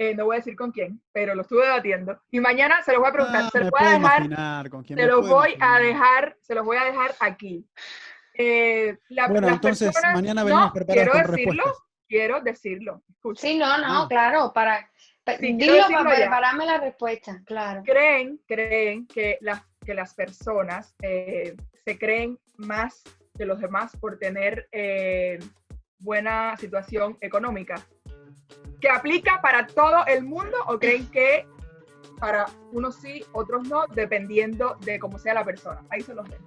Eh, 0.00 0.14
no 0.14 0.26
voy 0.26 0.36
a 0.36 0.38
decir 0.38 0.54
con 0.54 0.70
quién, 0.70 1.02
pero 1.12 1.34
lo 1.34 1.42
estuve 1.42 1.64
debatiendo. 1.64 2.20
Y 2.30 2.38
mañana 2.38 2.80
se 2.82 2.92
los 2.92 3.00
voy 3.00 3.08
a 3.08 3.12
preguntar. 3.12 3.42
Ah, 3.46 3.48
se 3.50 3.58
los 3.58 3.70
voy 3.70 3.80
a 3.82 3.90
dejar, 3.90 4.22
imaginar 4.22 4.70
con 4.70 4.84
quién 4.84 4.96
se 4.96 5.06
los 5.06 5.28
voy 5.28 5.56
a 5.60 5.78
dejar, 5.80 6.36
se 6.40 6.54
los 6.54 6.64
voy 6.64 6.76
a 6.76 6.84
dejar 6.84 7.14
aquí. 7.18 7.66
Eh, 8.34 8.96
la- 9.08 9.26
Bueno, 9.26 9.48
entonces 9.48 9.92
personas- 9.92 10.14
mañana 10.14 10.44
venimos 10.44 10.66
no, 10.66 10.72
preparados 10.72 11.10
quiero 11.12 11.26
con 11.26 11.34
decirlo, 11.36 11.64
respuestas. 11.64 11.86
quiero 12.08 12.40
decirlo. 12.40 13.02
Escucha. 13.10 13.40
Sí, 13.40 13.58
no, 13.58 13.78
no, 13.78 14.02
Ah. 14.04 14.06
claro, 14.08 14.52
para, 14.54 14.88
pa- 15.24 15.36
Sí, 15.36 15.56
quiero 15.58 15.74
dilo 15.74 15.88
para 15.88 16.10
ya. 16.10 16.16
prepararme 16.16 16.64
la 16.66 16.78
respuesta, 16.78 17.42
claro. 17.44 17.82
creen, 17.84 18.40
creen 18.46 19.06
que 19.08 19.38
las, 19.40 19.62
que 19.84 19.94
las 19.94 20.14
personas 20.14 20.94
eh, 21.02 21.56
se 21.84 21.98
creen 21.98 22.38
más 22.56 23.02
que 23.36 23.44
los 23.46 23.60
demás 23.60 23.96
por 23.96 24.16
tener 24.18 24.68
eh, 24.70 25.40
buena 25.98 26.56
situación 26.56 27.18
económica. 27.20 27.74
¿Que 28.80 28.88
aplica 28.88 29.40
para 29.40 29.66
todo 29.66 30.06
el 30.06 30.24
mundo 30.24 30.56
o 30.66 30.78
creen 30.78 31.06
que 31.10 31.46
para 32.20 32.46
unos 32.72 32.96
sí, 32.96 33.24
otros 33.32 33.68
no, 33.68 33.86
dependiendo 33.88 34.76
de 34.80 34.98
cómo 34.98 35.18
sea 35.18 35.34
la 35.34 35.44
persona? 35.44 35.80
Ahí 35.90 36.00
se 36.00 36.14
los 36.14 36.28
dejo. 36.28 36.44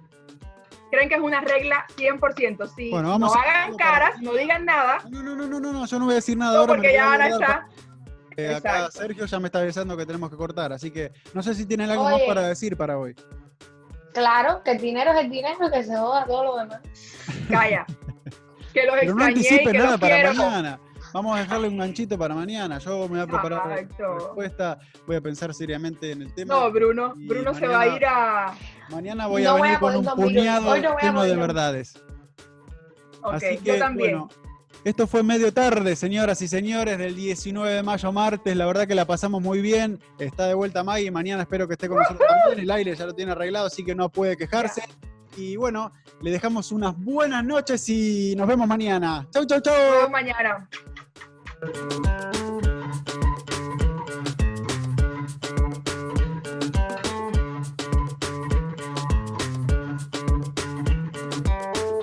¿Creen 0.90 1.08
que 1.08 1.14
es 1.14 1.20
una 1.22 1.40
regla 1.40 1.86
100%? 1.96 2.66
Sí, 2.74 2.90
Bueno, 2.90 3.10
vamos 3.10 3.32
no 3.34 3.40
a- 3.40 3.42
hagan 3.42 3.76
caras, 3.76 4.20
no 4.20 4.34
digan 4.34 4.64
nada, 4.66 4.98
No, 5.10 5.22
no, 5.22 5.34
no, 5.34 5.46
no, 5.46 5.58
no, 5.60 5.72
no, 5.72 5.86
yo 5.86 5.98
no 5.98 6.04
voy 6.04 6.12
a 6.12 6.16
decir 6.16 6.36
nada 6.36 6.52
no, 6.52 6.60
ahora. 6.60 6.74
porque 6.74 6.92
ya 6.92 7.10
a 7.10 7.14
Ana 7.14 7.28
guardar 7.28 7.64
está. 7.70 8.42
Eh, 8.42 8.54
acá. 8.54 8.90
Sergio 8.90 9.26
ya 9.26 9.40
me 9.40 9.48
está 9.48 9.60
avisando 9.60 9.96
que 9.96 10.06
tenemos 10.06 10.30
que 10.30 10.36
cortar, 10.36 10.72
así 10.72 10.90
que 10.90 11.12
no 11.34 11.42
sé 11.42 11.54
si 11.54 11.66
tienen 11.66 11.90
algo 11.90 12.04
más 12.04 12.14
Oye. 12.14 12.26
para 12.26 12.42
decir 12.48 12.76
para 12.76 12.98
hoy. 12.98 13.14
Claro, 14.14 14.62
que 14.62 14.72
el 14.72 14.78
dinero 14.78 15.12
es 15.12 15.20
el 15.20 15.30
dinero, 15.30 15.70
que 15.72 15.82
se 15.82 15.96
joda 15.96 16.24
todo 16.26 16.44
lo 16.44 16.56
demás. 16.58 16.80
Calla. 17.50 17.86
Que 18.74 18.84
los 18.86 18.94
Pero 19.00 19.14
no 19.14 19.24
extrañé 19.24 19.24
y 19.24 19.32
anticipen 19.38 19.72
que 19.72 19.78
nada 19.78 19.90
los 19.92 20.00
para 20.00 20.14
quiero. 20.16 20.34
mañana. 20.34 20.80
Vamos 21.12 21.36
a 21.36 21.40
dejarle 21.40 21.68
un 21.68 21.78
ganchito 21.78 22.16
para 22.18 22.34
mañana. 22.34 22.78
Yo 22.78 23.00
me 23.02 23.08
voy 23.08 23.20
a 23.20 23.26
preparar 23.26 23.66
la 23.68 23.78
Exacto. 23.80 24.14
respuesta, 24.14 24.78
voy 25.06 25.16
a 25.16 25.20
pensar 25.20 25.52
seriamente 25.54 26.12
en 26.12 26.22
el 26.22 26.32
tema. 26.34 26.54
No, 26.54 26.70
Bruno, 26.72 27.14
Y 27.18 27.26
Bruno 27.26 27.52
se 27.54 27.66
va 27.66 27.80
a 27.80 27.86
ir 27.88 28.04
a... 28.06 28.54
Mañana 28.90 29.26
voy 29.26 29.42
No 29.42 29.50
a 29.50 29.52
voy 29.52 29.62
venir 29.62 29.76
a 29.76 29.80
con 29.80 29.96
un 29.96 30.04
puñado 30.06 30.76
no 30.76 30.96
lleno 30.98 31.22
de 31.22 31.36
verdades. 31.36 31.94
Ok, 33.22 33.34
Así 33.34 33.56
yo 33.62 33.74
que, 33.74 33.78
también. 33.78 34.18
bueno, 34.18 34.28
esto 34.84 35.06
fue 35.06 35.22
medio 35.22 35.52
tarde, 35.52 35.94
señoras 35.94 36.42
y 36.42 36.48
señores, 36.48 36.98
del 36.98 37.14
19 37.14 37.70
de 37.72 37.82
mayo, 37.84 38.10
martes. 38.10 38.56
La 38.56 38.66
verdad 38.66 38.88
que 38.88 38.94
la 38.96 39.04
pasamos 39.04 39.40
muy 39.40 39.60
bien. 39.60 40.00
Está 40.18 40.46
de 40.48 40.54
vuelta 40.54 40.82
Maggie. 40.82 41.10
Mañana 41.12 41.42
espero 41.42 41.68
que 41.68 41.74
esté 41.74 41.88
con 41.88 41.98
nosotros 41.98 42.26
también. 42.28 42.60
El 42.64 42.70
aire 42.70 42.96
ya 42.96 43.06
lo 43.06 43.14
tiene 43.14 43.30
arreglado, 43.32 43.66
así 43.66 43.84
que 43.84 43.94
no 43.94 44.08
puede 44.10 44.36
quejarse. 44.36 44.82
Y 45.36 45.56
bueno, 45.56 45.92
le 46.20 46.30
dejamos 46.32 46.72
unas 46.72 46.98
buenas 46.98 47.44
noches 47.44 47.88
y 47.88 48.34
nos 48.36 48.48
vemos 48.48 48.66
mañana. 48.66 49.26
Chau, 49.30 49.46
chau, 49.46 49.60
chau. 49.60 49.72
Nos 49.74 49.92
vemos 49.94 50.10
mañana. 50.10 50.68
Thank 51.62 52.36
you. 52.36 52.41